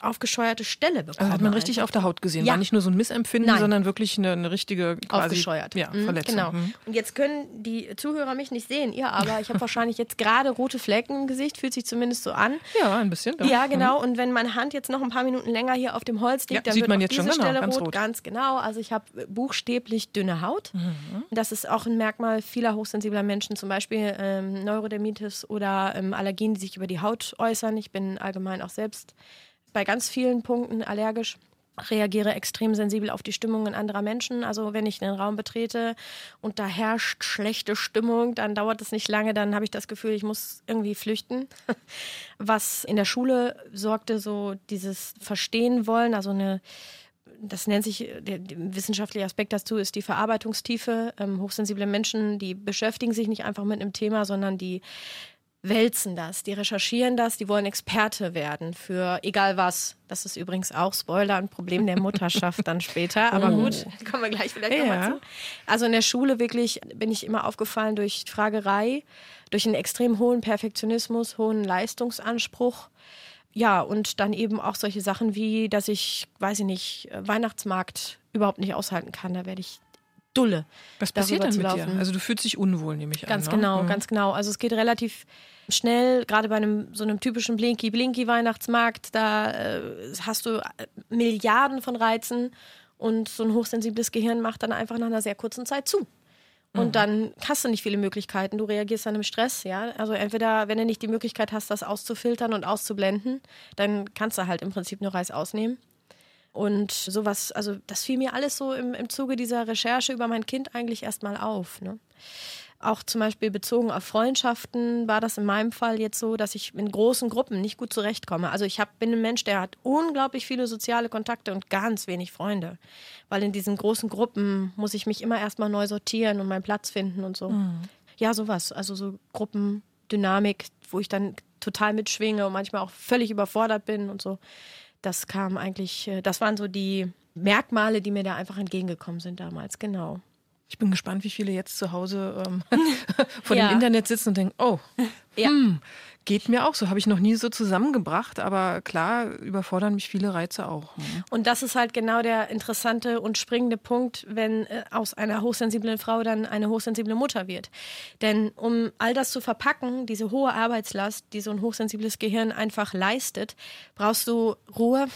aufgescheuerte 0.01 0.65
Stelle 0.65 1.05
bekommen. 1.05 1.17
Also 1.19 1.33
hat 1.33 1.41
man 1.41 1.55
richtig 1.55 1.83
auf 1.83 1.93
der 1.93 2.03
Haut 2.03 2.21
gesehen. 2.21 2.45
Ja. 2.45 2.53
War 2.53 2.59
nicht 2.59 2.73
nur 2.73 2.83
so 2.83 2.91
ein 2.91 2.97
Missempfinden, 2.97 3.51
Nein. 3.51 3.61
sondern 3.61 3.85
wirklich 3.85 4.19
eine, 4.19 4.33
eine 4.33 4.51
richtige 4.51 4.97
quasi, 4.97 5.27
Aufgescheuert. 5.27 5.77
Ja, 5.77 5.91
mhm, 5.93 6.05
Verletzung. 6.05 6.35
Genau. 6.35 6.53
Mhm. 6.53 6.75
Und 6.85 6.95
jetzt 6.95 7.15
können 7.15 7.63
die 7.63 7.95
Zuhörer 7.97 8.35
mich 8.35 8.51
nicht 8.51 8.67
sehen, 8.67 8.93
ihr 8.93 9.13
aber. 9.13 9.41
Ich 9.41 9.51
habe 9.51 9.61
wahrscheinlich 9.61 9.99
jetzt 9.99 10.19
gerade 10.19 10.51
rote 10.51 10.81
Flecken 10.81 11.23
im 11.23 11.27
Gesicht, 11.29 11.59
fühlt 11.59 11.75
sich 11.75 11.87
zumindest 11.87 12.25
so 12.25 12.33
an. 12.33 12.55
Ja, 12.81 12.99
ein 12.99 13.09
bisschen. 13.09 13.37
Doch. 13.37 13.47
Ja, 13.47 13.69
genau. 13.69 13.99
Mhm. 13.99 14.11
Und 14.11 14.19
wenn 14.19 14.33
meine 14.33 14.57
Hand 14.57 14.75
jetzt 14.75 14.91
noch 14.91 15.01
ein 15.01 15.11
paar 15.11 15.23
Minuten 15.23 15.51
länger 15.51 15.75
hier 15.75 15.95
auf 15.95 16.03
dem 16.03 16.21
Holz 16.21 16.49
liegt, 16.49 16.55
ja, 16.55 16.61
dann 16.63 16.75
sieht 16.75 16.83
wird 16.83 16.89
man 16.89 17.01
jetzt 17.01 17.13
diese 17.13 17.23
schon 17.23 17.31
genau, 17.33 17.45
Stelle 17.45 17.61
ganz 17.61 17.77
rot. 17.77 17.87
rot. 17.87 17.93
Ganz 17.93 18.25
genau. 18.25 18.57
Also 18.57 18.81
ich 18.81 18.93
habe 18.93 19.05
buchstäblich 19.29 20.11
dünne 20.11 20.41
Haut. 20.41 20.73
Mhm. 20.75 21.23
Das 21.31 21.53
ist 21.53 21.69
auch 21.69 21.87
ein 21.87 21.99
Merkmal 21.99 22.43
vieler 22.43 22.75
hochsensibler 22.75 23.23
Menschen, 23.23 23.48
zum 23.57 23.69
Beispiel 23.69 24.15
ähm, 24.19 24.65
Neurodermitis 24.65 25.49
oder 25.49 25.95
ähm, 25.97 26.15
Allergien, 26.15 26.55
die 26.55 26.61
sich 26.61 26.77
über 26.77 26.87
die 26.87 27.01
Haut 27.01 27.35
äußern. 27.39 27.77
Ich 27.77 27.91
bin 27.91 28.19
allgemein 28.19 28.63
auch 28.63 28.71
selbst 28.71 29.15
bei 29.73 29.85
ganz 29.85 30.09
vielen 30.09 30.43
Punkten 30.43 30.83
allergisch 30.83 31.37
reagiere 31.91 32.35
extrem 32.35 32.75
sensibel 32.75 33.11
auf 33.11 33.23
die 33.23 33.33
Stimmungen 33.33 33.75
anderer 33.75 34.03
Menschen. 34.03 34.45
Also 34.45 34.73
wenn 34.73 34.87
ich 34.87 35.03
einen 35.03 35.15
Raum 35.15 35.37
betrete 35.37 35.95
und 36.41 36.59
da 36.59 36.67
herrscht 36.67 37.25
schlechte 37.25 37.77
Stimmung, 37.77 38.35
dann 38.35 38.55
dauert 38.55 38.81
es 38.81 38.93
nicht 38.93 39.09
lange, 39.09 39.35
dann 39.35 39.55
habe 39.55 39.65
ich 39.65 39.71
das 39.71 39.89
Gefühl, 39.89 40.13
ich 40.13 40.23
muss 40.23 40.63
irgendwie 40.67 40.95
flüchten. 40.95 41.49
Was 42.39 42.85
in 42.85 42.97
der 42.97 43.05
Schule 43.05 43.57
sorgte, 43.73 44.19
so 44.19 44.55
dieses 44.71 45.15
Verstehen 45.21 45.87
wollen, 45.87 46.15
also 46.15 46.31
eine 46.31 46.61
das 47.41 47.67
nennt 47.67 47.85
sich, 47.85 48.11
der, 48.21 48.39
der, 48.39 48.75
wissenschaftliche 48.75 49.25
Aspekt 49.25 49.53
dazu 49.53 49.77
ist 49.77 49.95
die 49.95 50.03
Verarbeitungstiefe. 50.03 51.15
Ähm, 51.19 51.41
hochsensible 51.41 51.87
Menschen, 51.87 52.39
die 52.39 52.55
beschäftigen 52.55 53.13
sich 53.13 53.29
nicht 53.29 53.45
einfach 53.45 53.65
mit 53.65 53.81
einem 53.81 53.93
Thema, 53.93 54.25
sondern 54.25 54.59
die 54.59 54.81
wälzen 55.63 56.15
das, 56.15 56.45
die 56.45 56.53
recherchieren 56.53 57.17
das, 57.17 57.37
die 57.37 57.49
wollen 57.49 57.67
Experte 57.67 58.33
werden 58.35 58.75
für 58.75 59.19
egal 59.23 59.57
was. 59.57 59.97
Das 60.07 60.25
ist 60.25 60.37
übrigens 60.37 60.71
auch 60.71 60.95
Spoiler, 60.95 61.37
ein 61.37 61.49
Problem 61.49 61.85
der 61.87 61.99
Mutterschaft 61.99 62.67
dann 62.67 62.81
später. 62.81 63.33
Aber 63.33 63.53
oh. 63.53 63.63
gut, 63.63 63.87
kommen 64.09 64.23
wir 64.23 64.31
gleich 64.31 64.53
vielleicht 64.53 64.75
ja. 64.75 64.85
nochmal 64.85 65.13
zu. 65.13 65.21
Also 65.67 65.87
in 65.87 65.93
der 65.93 66.03
Schule 66.03 66.39
wirklich 66.39 66.81
bin 66.95 67.11
ich 67.11 67.27
immer 67.27 67.47
aufgefallen 67.47 67.97
durch 67.97 68.25
Fragerei, 68.29 69.03
durch 69.51 69.67
einen 69.67 69.75
extrem 69.75 70.19
hohen 70.19 70.41
Perfektionismus, 70.41 71.39
hohen 71.39 71.65
Leistungsanspruch 71.65 72.89
Ja, 73.53 73.81
und 73.81 74.21
dann 74.21 74.33
eben 74.33 74.61
auch 74.61 74.75
solche 74.75 75.01
Sachen 75.01 75.35
wie, 75.35 75.69
dass 75.69 75.89
ich, 75.89 76.29
weiß 76.39 76.61
ich 76.61 76.65
nicht, 76.65 77.09
Weihnachtsmarkt 77.13 78.19
überhaupt 78.33 78.59
nicht 78.59 78.75
aushalten 78.75 79.11
kann. 79.11 79.35
Da 79.35 79.47
werde 79.47 79.61
ich 79.61 79.81
dulle. 80.35 80.67
Was 80.99 81.13
passiert 81.13 81.43
dann 81.43 81.57
mit 81.57 81.67
dir? 81.67 81.89
Also 81.99 82.13
du 82.13 82.21
fühlst 82.21 82.45
dich 82.45 82.59
unwohl, 82.59 82.97
nehme 82.97 83.15
ich 83.15 83.23
ganz 83.23 83.31
an. 83.31 83.37
Ganz 83.37 83.47
ne? 83.47 83.57
genau, 83.57 83.83
mhm. 83.83 83.89
ganz 83.89 84.07
genau. 84.07 84.33
Also 84.33 84.51
es 84.51 84.59
geht 84.59 84.73
relativ 84.73 85.27
schnell, 85.69 86.25
gerade 86.25 86.49
bei 86.49 86.57
einem 86.57 86.95
so 86.95 87.05
einem 87.05 87.21
typischen 87.21 87.57
Blinky-Blinky-Weihnachtsmarkt, 87.57 89.15
da 89.15 89.51
äh, 89.51 89.81
hast 90.21 90.47
du 90.47 90.59
äh, 90.59 90.87
Milliarden 91.09 91.83
von 91.83 91.97
Reizen 91.97 92.53
und 92.97 93.29
so 93.29 93.45
ein 93.45 93.53
hochsensibles 93.53 94.13
Gehirn 94.13 94.41
macht 94.41 94.63
dann 94.63 94.73
einfach 94.73 94.99
nach 94.99 95.07
einer 95.07 95.23
sehr 95.23 95.35
kurzen 95.35 95.67
Zeit 95.67 95.89
zu. 95.89 96.07
Und 96.75 96.89
mhm. 96.89 96.93
dann 96.93 97.33
hast 97.47 97.65
du 97.65 97.69
nicht 97.69 97.83
viele 97.83 97.97
Möglichkeiten. 97.97 98.59
Du 98.59 98.65
reagierst 98.65 99.07
dann 99.07 99.15
im 99.15 99.23
Stress, 99.23 99.65
ja. 99.65 99.91
Also 99.97 100.13
entweder, 100.13 100.69
wenn 100.69 100.79
du 100.79 100.85
nicht 100.85 101.03
die 101.03 101.09
Möglichkeit 101.09 101.53
hast, 101.53 101.71
das 101.71 101.83
auszufiltern 101.83 102.53
und 102.53 102.65
auszublenden, 102.65 103.41
dann 103.77 104.13
kannst 104.15 104.39
du 104.39 104.47
halt 104.47 104.63
im 104.63 104.71
Prinzip 104.71 105.01
nur 105.01 105.15
Reis 105.15 105.31
ausnehmen. 105.31 105.79
Und 106.53 106.93
sowas, 106.93 107.53
also 107.53 107.77
das 107.87 108.05
fiel 108.05 108.19
mir 108.19 108.35
alles 108.35 108.57
so 108.57 108.73
im, 108.73 108.95
im 108.95 109.09
Zuge 109.09 109.37
dieser 109.37 109.69
Recherche 109.69 110.13
über 110.13 110.29
mein 110.29 110.47
Kind 110.47 110.75
eigentlich 110.75 111.03
erstmal 111.03 111.37
auf. 111.37 111.81
Ne? 111.81 111.99
Auch 112.81 113.03
zum 113.03 113.19
Beispiel 113.19 113.51
bezogen 113.51 113.91
auf 113.91 114.05
Freundschaften 114.05 115.09
war 115.09 115.21
das 115.21 115.37
in 115.37 115.45
meinem 115.45 115.73
Fall 115.73 115.99
jetzt 115.99 116.21
so, 116.21 116.37
dass 116.37 116.55
ich 116.55 116.75
in 116.75 116.91
großen 116.91 117.29
Gruppen 117.29 117.61
nicht 117.61 117.77
gut 117.77 117.93
zurechtkomme. 117.93 118.51
Also 118.51 118.65
ich 118.65 118.79
hab, 118.79 118.97
bin 119.01 119.13
ein 119.13 119.21
Mensch, 119.21 119.43
der 119.43 119.61
hat 119.61 119.77
unglaublich 119.83 120.47
viele 120.47 120.69
soziale 120.69 121.09
Kontakte 121.09 121.53
und 121.53 121.71
ganz 121.71 122.07
wenig 122.07 122.31
Freunde. 122.31 122.79
Weil 123.29 123.43
in 123.43 123.51
diesen 123.51 123.77
großen 123.77 124.09
Gruppen 124.09 124.73
muss 124.77 124.95
ich 124.95 125.07
mich 125.07 125.23
immer 125.23 125.41
erstmal 125.41 125.69
neu 125.69 125.89
sortieren 125.89 126.41
und 126.41 126.47
meinen 126.47 126.63
Platz 126.63 126.91
finden 126.91 127.25
und 127.25 127.37
so. 127.37 127.51
Mhm. 127.51 127.81
Ja, 128.17 128.33
sowas. 128.33 128.71
Also 128.71 128.95
so 128.95 129.19
Gruppendynamik, 129.33 130.67
wo 130.89 131.01
ich 131.01 131.09
dann 131.09 131.35
total 131.59 131.95
mitschwinge 131.95 132.47
und 132.47 132.53
manchmal 132.53 132.83
auch 132.83 132.91
völlig 132.91 133.33
überfordert 133.33 133.87
bin 133.87 134.09
und 134.09 134.23
so. 134.23 134.39
Das 135.03 135.27
kam 135.27 135.57
eigentlich, 135.57 136.07
äh, 136.07 136.23
das 136.23 136.41
waren 136.41 136.57
so 136.57 136.69
die 136.69 137.13
Merkmale, 137.35 138.01
die 138.03 138.13
mir 138.13 138.23
da 138.23 138.37
einfach 138.37 138.59
entgegengekommen 138.59 139.19
sind 139.19 139.41
damals, 139.41 139.81
genau. 139.81 140.21
Ich 140.69 140.79
bin 140.79 140.91
gespannt, 140.91 141.25
wie 141.25 141.31
viele 141.31 141.51
jetzt 141.53 141.79
zu 141.79 141.93
Hause 141.93 142.43
ähm, 142.47 142.63
vor 143.43 143.57
ja. 143.57 143.69
dem 143.69 143.75
Internet 143.75 144.07
sitzen 144.07 144.31
und 144.31 144.37
denken, 144.37 144.55
oh, 144.59 144.79
ja. 145.35 145.49
hm, 145.49 145.81
geht 146.29 146.51
mir 146.51 146.69
auch 146.69 146.75
so. 146.75 146.91
Habe 146.91 146.99
ich 146.99 147.07
noch 147.07 147.21
nie 147.21 147.37
so 147.37 147.49
zusammengebracht, 147.49 148.39
aber 148.39 148.83
klar 148.83 149.31
überfordern 149.39 149.95
mich 149.95 150.11
viele 150.11 150.35
Reize 150.35 150.69
auch. 150.69 150.95
Hm. 150.97 151.25
Und 151.31 151.47
das 151.47 151.63
ist 151.63 151.75
halt 151.75 151.95
genau 151.95 152.21
der 152.21 152.51
interessante 152.51 153.23
und 153.23 153.39
springende 153.39 153.79
Punkt, 153.79 154.27
wenn 154.29 154.67
äh, 154.67 154.85
aus 154.91 155.15
einer 155.15 155.41
hochsensiblen 155.41 155.97
Frau 155.97 156.23
dann 156.23 156.45
eine 156.45 156.69
hochsensible 156.69 157.15
Mutter 157.15 157.49
wird. 157.49 157.71
Denn 158.21 158.51
um 158.51 158.93
all 158.99 159.15
das 159.15 159.31
zu 159.31 159.41
verpacken, 159.41 160.05
diese 160.05 160.31
hohe 160.31 160.53
Arbeitslast, 160.53 161.25
die 161.33 161.41
so 161.41 161.51
ein 161.51 161.63
hochsensibles 161.63 162.19
Gehirn 162.19 162.53
einfach 162.53 162.93
leistet, 162.93 163.57
brauchst 163.95 164.29
du 164.29 164.55
Ruhe, 164.79 165.09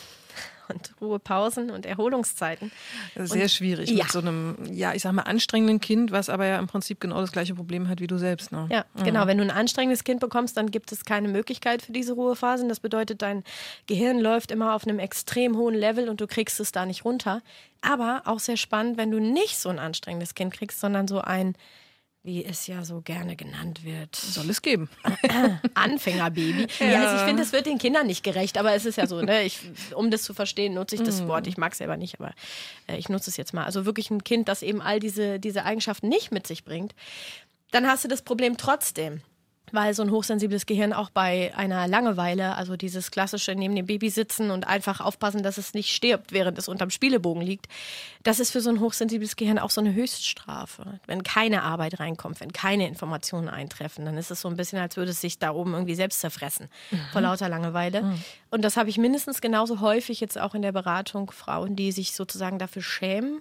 und 0.73 0.95
Ruhepausen 1.01 1.71
und 1.71 1.87
Erholungszeiten. 1.87 2.73
Sehr 3.17 3.43
und, 3.43 3.51
schwierig 3.51 3.91
ja. 3.91 4.05
mit 4.05 4.13
so 4.13 4.21
einem, 4.21 4.57
ja, 4.71 4.95
ich 4.95 5.03
sag 5.03 5.13
mal, 5.13 5.23
anstrengenden 5.23 5.81
Kind, 5.81 6.11
was 6.11 6.29
aber 6.29 6.47
ja 6.47 6.59
im 6.59 6.67
Prinzip 6.67 7.01
genau 7.01 7.21
das 7.21 7.33
gleiche 7.33 7.55
Problem 7.55 7.89
hat 7.89 8.01
wie 8.01 8.07
du 8.07 8.19
selbst. 8.19 8.53
Ne? 8.53 8.69
Ja, 8.71 8.85
mhm. 8.95 9.05
genau. 9.05 9.27
Wenn 9.27 9.39
du 9.39 9.45
ein 9.45 9.51
anstrengendes 9.51 10.05
Kind 10.05 10.21
bekommst, 10.21 10.57
dann 10.57 10.71
gibt 10.71 10.93
es 10.93 11.05
keine 11.05 11.29
Möglichkeit 11.29 11.83
für 11.83 11.93
diese 11.93 12.15
Ruhephasen. 12.15 12.69
Das 12.69 12.81
bedeutet, 12.81 13.23
dein 13.23 13.45
Gehirn 13.87 14.19
läuft 14.19 14.51
immer 14.51 14.75
auf 14.75 14.87
einem 14.87 14.99
extrem 14.99 15.57
hohen 15.57 15.75
Level 15.75 16.09
und 16.09 16.21
du 16.21 16.27
kriegst 16.27 16.61
es 16.61 16.73
da 16.73 16.87
nicht 16.87 17.05
runter. 17.05 17.43
Aber 17.81 18.23
auch 18.27 18.39
sehr 18.39 18.57
spannend, 18.57 18.97
wenn 18.97 19.11
du 19.11 19.19
nicht 19.19 19.59
so 19.59 19.69
ein 19.69 19.79
anstrengendes 19.79 20.35
Kind 20.35 20.55
kriegst, 20.55 20.81
sondern 20.81 21.09
so 21.09 21.21
ein 21.21 21.57
wie 22.25 22.45
es 22.45 22.69
ja 22.69 22.85
so 22.85 23.01
gerne 23.01 23.35
genannt 23.35 23.85
wird. 23.85 24.15
Soll 24.15 24.49
es 24.49 24.63
geben. 24.63 24.89
Anfängerbaby. 25.75 26.69
Ja, 26.79 26.87
ja 26.87 27.05
also 27.05 27.17
ich 27.17 27.23
finde, 27.23 27.43
es 27.43 27.53
wird 27.53 27.67
den 27.67 27.79
Kindern 27.79 28.07
nicht 28.07 28.23
gerecht, 28.23 28.59
aber 28.59 28.75
es 28.75 28.87
ist 28.87 28.97
ja 28.97 29.09
so, 29.09 29.21
ne? 29.23 29.43
ich, 29.43 29.59
um 29.95 30.11
das 30.11 30.23
zu 30.23 30.33
verstehen, 30.33 30.75
nutze 30.75 30.95
ich 30.95 31.03
das 31.03 31.23
mm. 31.23 31.29
Wort. 31.29 31.47
Ich 31.49 31.57
mag 31.57 31.73
es 31.73 31.79
selber 31.79 31.97
nicht, 31.97 32.21
aber 32.21 32.33
äh, 32.87 32.97
ich 32.97 33.09
nutze 33.09 33.29
es 33.29 33.37
jetzt 33.37 33.53
mal. 33.53 33.65
Also 33.65 33.87
wirklich 33.87 34.11
ein 34.11 34.23
Kind, 34.23 34.49
das 34.49 34.63
eben 34.63 34.81
all 34.81 35.01
diese, 35.01 35.41
diese 35.41 35.65
Eigenschaften 35.65 36.09
nicht 36.09 36.31
mit 36.31 36.47
sich 36.47 36.65
bringt, 36.65 36.95
dann 37.73 37.89
hast 37.89 38.05
du 38.05 38.09
das 38.09 38.23
Problem 38.23 38.57
trotzdem 38.57 39.23
weil 39.73 39.95
so 39.95 40.03
ein 40.03 40.11
hochsensibles 40.11 40.67
Gehirn 40.67 40.93
auch 40.93 41.11
bei 41.11 41.53
einer 41.57 41.87
Langeweile, 41.89 42.57
also 42.57 42.77
dieses 42.77 43.11
klassische 43.11 43.55
neben 43.55 43.75
dem 43.75 43.87
Baby 43.87 44.11
sitzen 44.11 44.51
und 44.51 44.67
einfach 44.67 45.01
aufpassen, 45.01 45.43
dass 45.43 45.59
es 45.59 45.75
nicht 45.75 45.95
stirbt, 45.95 46.33
während 46.33 46.59
es 46.59 46.69
unterm 46.69 46.91
Spielebogen 46.91 47.43
liegt, 47.43 47.67
das 48.23 48.41
ist 48.41 48.51
für 48.51 48.61
so 48.61 48.71
ein 48.71 48.81
hochsensibles 48.81 49.37
Gehirn 49.37 49.59
auch 49.59 49.71
so 49.71 49.81
eine 49.81 49.95
Höchststrafe. 49.95 51.01
Wenn 51.07 51.23
keine 51.23 51.63
Arbeit 51.63 52.01
reinkommt, 52.01 52.41
wenn 52.41 52.53
keine 52.53 52.87
Informationen 52.87 53.49
eintreffen, 53.49 54.05
dann 54.05 54.17
ist 54.17 54.31
es 54.31 54.41
so 54.41 54.49
ein 54.49 54.57
bisschen, 54.57 54.79
als 54.79 54.97
würde 54.97 55.11
es 55.11 55.21
sich 55.21 55.39
da 55.39 55.53
oben 55.53 55.73
irgendwie 55.73 55.95
selbst 55.95 56.21
zerfressen 56.21 56.69
mhm. 56.91 57.01
vor 57.13 57.21
lauter 57.21 57.49
Langeweile. 57.49 58.03
Mhm. 58.03 58.25
Und 58.51 58.63
das 58.63 58.77
habe 58.77 58.91
ich 58.91 58.99
mindestens 58.99 59.41
genauso 59.41 59.81
häufig 59.81 60.21
jetzt 60.21 60.39
auch 60.39 60.55
in 60.55 60.63
der 60.63 60.73
Beratung 60.73 61.31
Frauen, 61.31 61.77
die 61.77 61.93
sich 61.93 62.15
sozusagen 62.15 62.59
dafür 62.59 62.83
schämen, 62.83 63.41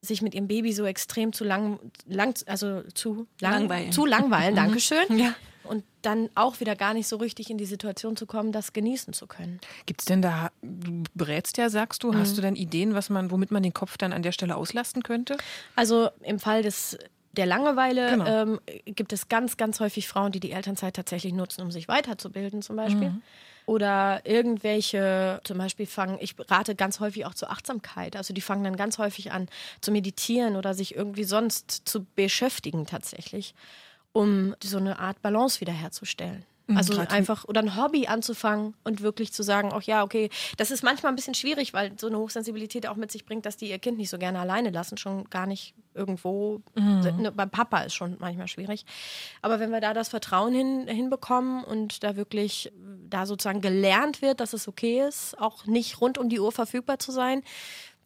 sich 0.00 0.22
mit 0.22 0.34
ihrem 0.34 0.48
Baby 0.48 0.72
so 0.72 0.84
extrem 0.84 1.32
zu 1.32 1.44
lang, 1.44 1.78
lang 2.06 2.34
also 2.46 2.82
zu 2.94 3.26
lang, 3.40 3.52
langweilen, 3.52 3.92
zu 3.92 4.06
langweilen, 4.06 4.52
mhm. 4.52 4.56
Dankeschön. 4.56 5.18
Ja. 5.18 5.34
Und 5.64 5.82
dann 6.02 6.30
auch 6.36 6.60
wieder 6.60 6.76
gar 6.76 6.94
nicht 6.94 7.08
so 7.08 7.16
richtig 7.16 7.50
in 7.50 7.58
die 7.58 7.64
Situation 7.64 8.16
zu 8.16 8.26
kommen, 8.26 8.52
das 8.52 8.72
genießen 8.72 9.12
zu 9.12 9.26
können. 9.26 9.60
Gibt 9.84 10.02
es 10.02 10.04
denn 10.04 10.22
da, 10.22 10.50
du 10.62 11.02
berätst 11.14 11.58
ja, 11.58 11.70
sagst 11.70 12.04
du, 12.04 12.12
mhm. 12.12 12.18
hast 12.18 12.36
du 12.36 12.40
denn 12.40 12.54
Ideen, 12.54 12.94
was 12.94 13.10
man, 13.10 13.32
womit 13.32 13.50
man 13.50 13.64
den 13.64 13.74
Kopf 13.74 13.98
dann 13.98 14.12
an 14.12 14.22
der 14.22 14.30
Stelle 14.30 14.56
auslasten 14.56 15.02
könnte? 15.02 15.36
Also 15.74 16.10
im 16.22 16.38
Fall 16.38 16.62
des 16.62 16.96
der 17.32 17.46
Langeweile 17.46 18.10
genau. 18.10 18.26
ähm, 18.26 18.60
gibt 18.86 19.12
es 19.12 19.28
ganz, 19.28 19.58
ganz 19.58 19.80
häufig 19.80 20.08
Frauen, 20.08 20.32
die 20.32 20.40
die 20.40 20.52
Elternzeit 20.52 20.96
tatsächlich 20.96 21.34
nutzen, 21.34 21.60
um 21.60 21.70
sich 21.70 21.86
weiterzubilden 21.86 22.62
zum 22.62 22.76
Beispiel. 22.76 23.10
Mhm 23.10 23.22
oder 23.66 24.22
irgendwelche, 24.24 25.40
zum 25.44 25.58
Beispiel 25.58 25.86
fangen, 25.86 26.18
ich 26.20 26.36
rate 26.38 26.76
ganz 26.76 27.00
häufig 27.00 27.26
auch 27.26 27.34
zur 27.34 27.50
Achtsamkeit. 27.50 28.16
Also 28.16 28.32
die 28.32 28.40
fangen 28.40 28.64
dann 28.64 28.76
ganz 28.76 28.98
häufig 28.98 29.32
an 29.32 29.48
zu 29.80 29.90
meditieren 29.90 30.56
oder 30.56 30.72
sich 30.72 30.94
irgendwie 30.94 31.24
sonst 31.24 31.82
zu 31.84 32.04
beschäftigen 32.14 32.86
tatsächlich, 32.86 33.54
um 34.12 34.54
so 34.62 34.78
eine 34.78 35.00
Art 35.00 35.20
Balance 35.20 35.60
wiederherzustellen. 35.60 36.46
Mhm, 36.66 36.76
also 36.76 36.94
Grad 36.94 37.12
einfach 37.12 37.44
oder 37.44 37.60
ein 37.60 37.76
Hobby 37.76 38.06
anzufangen 38.06 38.74
und 38.82 39.00
wirklich 39.00 39.32
zu 39.32 39.42
sagen, 39.42 39.72
auch 39.72 39.82
ja, 39.82 40.02
okay, 40.02 40.30
das 40.56 40.70
ist 40.70 40.82
manchmal 40.82 41.12
ein 41.12 41.16
bisschen 41.16 41.34
schwierig, 41.34 41.72
weil 41.72 41.92
so 41.98 42.08
eine 42.08 42.18
Hochsensibilität 42.18 42.86
auch 42.88 42.96
mit 42.96 43.12
sich 43.12 43.24
bringt, 43.24 43.46
dass 43.46 43.56
die 43.56 43.70
ihr 43.70 43.78
Kind 43.78 43.98
nicht 43.98 44.10
so 44.10 44.18
gerne 44.18 44.40
alleine 44.40 44.70
lassen, 44.70 44.98
schon 44.98 45.30
gar 45.30 45.46
nicht 45.46 45.74
irgendwo. 45.94 46.62
Mhm. 46.74 47.00
Ne, 47.18 47.32
beim 47.32 47.50
Papa 47.50 47.80
ist 47.80 47.94
schon 47.94 48.16
manchmal 48.18 48.48
schwierig. 48.48 48.84
Aber 49.42 49.60
wenn 49.60 49.70
wir 49.70 49.80
da 49.80 49.94
das 49.94 50.08
Vertrauen 50.08 50.52
hin, 50.52 50.88
hinbekommen 50.88 51.64
und 51.64 52.02
da 52.02 52.16
wirklich 52.16 52.72
da 53.08 53.26
sozusagen 53.26 53.60
gelernt 53.60 54.20
wird, 54.20 54.40
dass 54.40 54.52
es 54.52 54.66
okay 54.66 55.06
ist, 55.06 55.38
auch 55.38 55.66
nicht 55.66 56.00
rund 56.00 56.18
um 56.18 56.28
die 56.28 56.40
Uhr 56.40 56.52
verfügbar 56.52 56.98
zu 56.98 57.12
sein, 57.12 57.42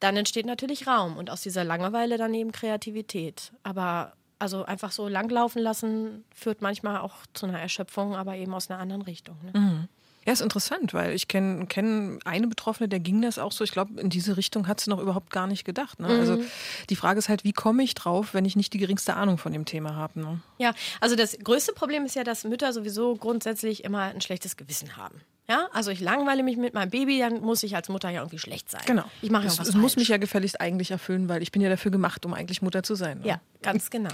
dann 0.01 0.17
entsteht 0.17 0.47
natürlich 0.47 0.87
Raum 0.87 1.17
und 1.17 1.31
aus 1.31 1.43
dieser 1.43 1.65
Langeweile 1.65 2.17
dann 2.17 2.33
eben 2.35 2.53
Kreativität. 2.53 3.53
Aber 3.63 4.15
also 4.41 4.65
einfach 4.65 4.91
so 4.91 5.07
langlaufen 5.07 5.63
lassen 5.63 6.25
führt 6.35 6.63
manchmal 6.63 6.99
auch 6.99 7.15
zu 7.35 7.47
einer 7.47 7.61
Erschöpfung, 7.61 8.17
aber 8.17 8.37
eben 8.37 8.53
aus 8.55 8.71
einer 8.71 8.81
anderen 8.81 9.03
Richtung. 9.03 9.37
Ne? 9.45 9.61
Mhm. 9.61 9.89
Ja, 10.27 10.35
ist 10.35 10.43
interessant, 10.43 10.93
weil 10.93 11.15
ich 11.15 11.29
kenne 11.29 11.67
kenn 11.67 12.19
eine 12.25 12.47
Betroffene, 12.47 12.89
der 12.89 13.01
ging 13.01 13.23
das 13.23 13.39
auch 13.39 13.53
so. 13.53 13.65
Ich 13.65 13.73
glaube, 13.73 13.99
in 14.01 14.11
diese 14.11 14.37
Richtung 14.37 14.69
hat 14.69 14.79
sie 14.79 14.91
noch 14.91 14.99
überhaupt 14.99 15.31
gar 15.31 15.47
nicht 15.47 15.65
gedacht. 15.65 15.99
Ne? 15.99 16.09
Also 16.09 16.35
mhm. 16.35 16.41
Also 16.41 16.51
die 16.91 16.97
Frage 16.97 17.19
ist 17.19 17.29
halt, 17.29 17.43
wie 17.45 17.53
komme 17.53 17.83
ich 17.83 17.95
drauf, 17.95 18.35
wenn 18.35 18.45
ich 18.45 18.55
nicht 18.55 18.73
die 18.73 18.79
geringste 18.79 19.15
Ahnung 19.15 19.39
von 19.39 19.53
dem 19.53 19.65
Thema 19.65 19.97
habe? 19.97 20.21
Ne? 20.21 20.41
Ja, 20.59 20.75
also 21.01 21.17
das 21.17 21.39
größte 21.39 21.73
Problem 21.73 22.05
ist 22.05 22.17
ja, 22.17 22.25
dass 22.25 22.45
Mütter 22.45 22.73
sowieso 22.73 23.17
grundsätzlich 23.17 23.85
immer 23.85 24.03
ein 24.03 24.21
schlechtes 24.21 24.57
Gewissen 24.57 24.97
haben. 24.97 25.21
Ja, 25.51 25.69
also 25.73 25.91
ich 25.91 25.99
langweile 25.99 26.45
mich 26.45 26.57
mit 26.57 26.75
meinem 26.75 26.91
Baby, 26.91 27.19
dann 27.19 27.41
muss 27.41 27.65
ich 27.65 27.75
als 27.75 27.89
Mutter 27.89 28.09
ja 28.09 28.21
irgendwie 28.21 28.39
schlecht 28.39 28.71
sein. 28.71 28.83
Genau. 28.87 29.03
Ich 29.21 29.33
mache 29.33 29.47
ja 29.47 29.59
was 29.59 29.69
Es 29.69 29.75
muss 29.75 29.97
mich 29.97 30.07
ja 30.07 30.17
gefälligst 30.17 30.61
eigentlich 30.61 30.93
erfüllen, 30.93 31.29
weil 31.29 31.43
ich 31.43 31.51
bin 31.51 31.61
ja 31.61 31.69
dafür 31.69 31.91
gemacht, 31.91 32.25
um 32.25 32.35
eigentlich 32.35 32.63
Mutter 32.63 32.85
zu 32.85 32.95
sein. 32.95 33.19
Ne? 33.19 33.27
Ja, 33.27 33.41
ganz 33.61 33.91
genau. 33.91 34.11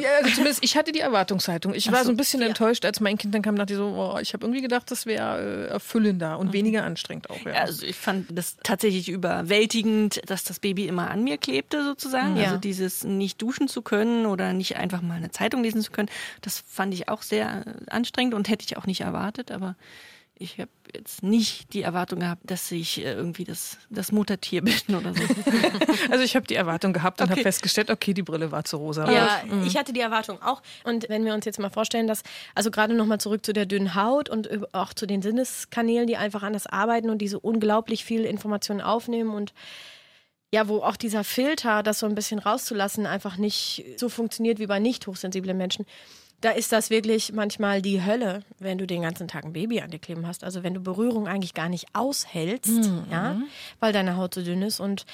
ja, 0.00 0.08
also 0.22 0.30
zumindest 0.36 0.62
ich 0.62 0.76
hatte 0.76 0.92
die 0.92 1.00
Erwartungshaltung. 1.00 1.74
Ich 1.74 1.90
war 1.90 2.04
so, 2.04 2.10
ein 2.10 2.16
bisschen 2.16 2.42
ja. 2.42 2.46
enttäuscht, 2.46 2.84
als 2.84 3.00
mein 3.00 3.18
Kind 3.18 3.34
dann 3.34 3.42
kam, 3.42 3.56
dachte 3.56 3.72
ich 3.72 3.76
so, 3.76 3.86
oh, 3.86 4.20
ich 4.20 4.34
habe 4.34 4.46
irgendwie 4.46 4.62
gedacht, 4.62 4.88
das 4.92 5.04
wäre 5.04 5.66
äh, 5.66 5.72
erfüllender 5.72 6.38
und 6.38 6.48
mhm. 6.48 6.52
weniger 6.52 6.84
anstrengend 6.84 7.28
auch. 7.28 7.44
Ja. 7.44 7.54
Also 7.54 7.84
ich 7.84 7.96
fand 7.96 8.26
das 8.30 8.56
tatsächlich 8.62 9.08
überwältigend, 9.08 10.20
dass 10.30 10.44
das 10.44 10.60
Baby 10.60 10.86
immer 10.86 11.10
an 11.10 11.24
mir 11.24 11.38
klebte 11.38 11.82
sozusagen. 11.82 12.36
Ja. 12.36 12.44
Also 12.44 12.58
dieses 12.58 13.02
nicht 13.02 13.42
duschen 13.42 13.66
zu 13.66 13.82
können 13.82 14.26
oder 14.26 14.52
nicht 14.52 14.76
einfach 14.76 15.02
mal 15.02 15.14
eine 15.14 15.32
Zeitung 15.32 15.64
lesen 15.64 15.82
zu 15.82 15.90
können, 15.90 16.08
das 16.40 16.62
fand 16.68 16.94
ich 16.94 17.08
auch 17.08 17.22
sehr 17.22 17.64
anstrengend 17.88 18.34
und 18.34 18.48
hätte 18.48 18.64
ich 18.64 18.76
auch 18.76 18.86
nicht 18.86 19.00
erwartet, 19.00 19.50
aber 19.50 19.74
ich 20.38 20.58
habe 20.58 20.70
jetzt 20.94 21.22
nicht 21.22 21.72
die 21.74 21.82
Erwartung 21.82 22.20
gehabt, 22.20 22.42
dass 22.44 22.70
ich 22.70 22.98
äh, 22.98 23.12
irgendwie 23.12 23.44
das, 23.44 23.78
das 23.90 24.12
Muttertier 24.12 24.62
bin 24.64 24.74
oder 24.94 25.12
so. 25.14 25.22
also 26.10 26.24
ich 26.24 26.36
habe 26.36 26.46
die 26.46 26.54
Erwartung 26.54 26.92
gehabt 26.92 27.20
und 27.20 27.26
okay. 27.26 27.32
habe 27.32 27.42
festgestellt, 27.42 27.90
okay, 27.90 28.14
die 28.14 28.22
Brille 28.22 28.52
war 28.52 28.64
zu 28.64 28.76
rosa. 28.76 29.10
Ja, 29.10 29.42
mhm. 29.48 29.66
ich 29.66 29.76
hatte 29.76 29.92
die 29.92 30.00
Erwartung 30.00 30.40
auch. 30.42 30.62
Und 30.84 31.08
wenn 31.08 31.24
wir 31.24 31.34
uns 31.34 31.44
jetzt 31.44 31.58
mal 31.58 31.70
vorstellen, 31.70 32.06
dass, 32.06 32.22
also 32.54 32.70
gerade 32.70 32.94
nochmal 32.94 33.18
zurück 33.20 33.44
zu 33.44 33.52
der 33.52 33.66
dünnen 33.66 33.94
Haut 33.94 34.28
und 34.28 34.74
auch 34.74 34.94
zu 34.94 35.06
den 35.06 35.22
Sinneskanälen, 35.22 36.06
die 36.06 36.16
einfach 36.16 36.42
anders 36.42 36.66
arbeiten 36.66 37.10
und 37.10 37.18
diese 37.18 37.38
unglaublich 37.40 38.04
viel 38.04 38.24
Informationen 38.24 38.80
aufnehmen 38.80 39.30
und 39.34 39.52
ja, 40.50 40.66
wo 40.66 40.78
auch 40.78 40.96
dieser 40.96 41.24
Filter, 41.24 41.82
das 41.82 41.98
so 41.98 42.06
ein 42.06 42.14
bisschen 42.14 42.38
rauszulassen, 42.38 43.04
einfach 43.04 43.36
nicht 43.36 43.84
so 43.96 44.08
funktioniert 44.08 44.58
wie 44.58 44.66
bei 44.66 44.78
nicht 44.78 45.06
hochsensiblen 45.06 45.56
Menschen 45.56 45.84
da 46.40 46.50
ist 46.50 46.70
das 46.70 46.88
wirklich 46.90 47.32
manchmal 47.32 47.82
die 47.82 48.04
Hölle, 48.04 48.42
wenn 48.60 48.78
du 48.78 48.86
den 48.86 49.02
ganzen 49.02 49.26
Tag 49.26 49.44
ein 49.44 49.52
Baby 49.52 49.80
an 49.80 49.90
dir 49.90 49.98
kleben 49.98 50.26
hast. 50.26 50.44
Also 50.44 50.62
wenn 50.62 50.72
du 50.72 50.80
Berührung 50.80 51.26
eigentlich 51.26 51.52
gar 51.52 51.68
nicht 51.68 51.86
aushältst, 51.94 52.84
mhm. 52.84 53.06
ja, 53.10 53.40
weil 53.80 53.92
deine 53.92 54.16
Haut 54.16 54.34
so 54.34 54.42
dünn 54.42 54.62
ist. 54.62 54.78
Und 54.78 55.04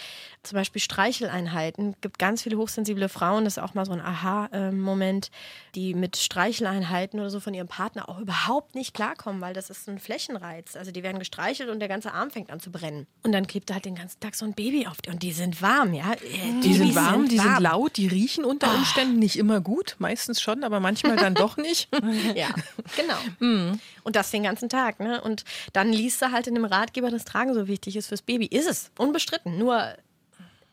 zum 0.43 0.57
Beispiel 0.57 0.83
Streicheleinheiten. 0.83 1.97
gibt 2.03 2.19
ganz 2.19 2.43
viele 2.43 2.59
hochsensible 2.59 3.09
Frauen, 3.09 3.45
das 3.45 3.57
ist 3.57 3.63
auch 3.63 3.73
mal 3.73 3.87
so 3.87 3.93
ein 3.93 4.03
Aha-Moment, 4.03 5.31
die 5.75 5.95
mit 5.95 6.19
Streicheleinheiten 6.19 7.19
oder 7.19 7.31
so 7.31 7.41
von 7.41 7.55
ihrem 7.55 7.69
Partner 7.69 8.11
auch 8.11 8.19
überhaupt 8.19 8.75
nicht 8.75 8.93
klarkommen, 8.93 9.41
weil 9.41 9.55
das 9.55 9.71
ist 9.71 9.89
ein 9.89 9.99
Flächenreiz. 9.99 10.77
Also 10.77 10.93
die 10.93 11.03
werden 11.03 11.19
gestreichelt 11.19 11.71
und 11.71 11.81
der 11.81 11.89
ganze 11.89 12.13
Arm 12.13 12.31
fängt 12.31 12.51
an 12.51 12.61
zu 12.61 12.71
brennen. 12.71 13.07
Und 13.23 13.33
dann 13.33 13.47
klebt 13.47 13.71
da 13.71 13.75
halt 13.75 13.87
den 13.87 13.95
ganzen 13.95 14.21
Tag 14.21 14.35
so 14.35 14.45
ein 14.45 14.53
Baby 14.53 14.87
auf. 14.87 14.99
Und 15.09 15.23
die 15.23 15.33
sind 15.33 15.63
warm, 15.63 15.95
ja. 15.95 16.13
Die, 16.17 16.69
die 16.69 16.75
sind 16.75 16.95
warm, 16.95 17.23
sind 17.23 17.33
die 17.33 17.39
warm. 17.39 17.55
sind 17.55 17.63
laut, 17.63 17.97
die 17.97 18.09
riechen 18.09 18.45
unter 18.45 18.69
ah. 18.69 18.75
Umständen 18.75 19.17
oh. 19.17 19.21
nicht 19.21 19.37
immer 19.37 19.63
gut, 19.63 19.97
meistens 19.99 20.43
schon, 20.43 20.63
aber 20.63 20.81
manchmal 20.81 21.14
dann 21.17 21.35
doch 21.35 21.57
nicht. 21.57 21.89
ja, 22.35 22.49
genau. 22.97 23.19
Mhm. 23.41 23.81
Und 24.03 24.17
das 24.17 24.31
den 24.31 24.43
ganzen 24.43 24.69
Tag. 24.69 25.01
Ne? 25.01 25.21
Und 25.21 25.45
dann 25.73 25.93
liest 25.93 26.21
du 26.23 26.33
halt 26.33 26.47
in 26.47 26.55
dem 26.55 26.65
Ratgeber, 26.65 27.11
dass 27.11 27.25
Tragen 27.25 27.55
so 27.55 27.69
wichtig 27.69 27.97
ist 27.97 28.09
fürs 28.09 28.23
Baby. 28.23 28.47
Ist 28.47 28.69
es, 28.69 28.91
unbestritten. 28.99 29.59
Nur 29.59 29.95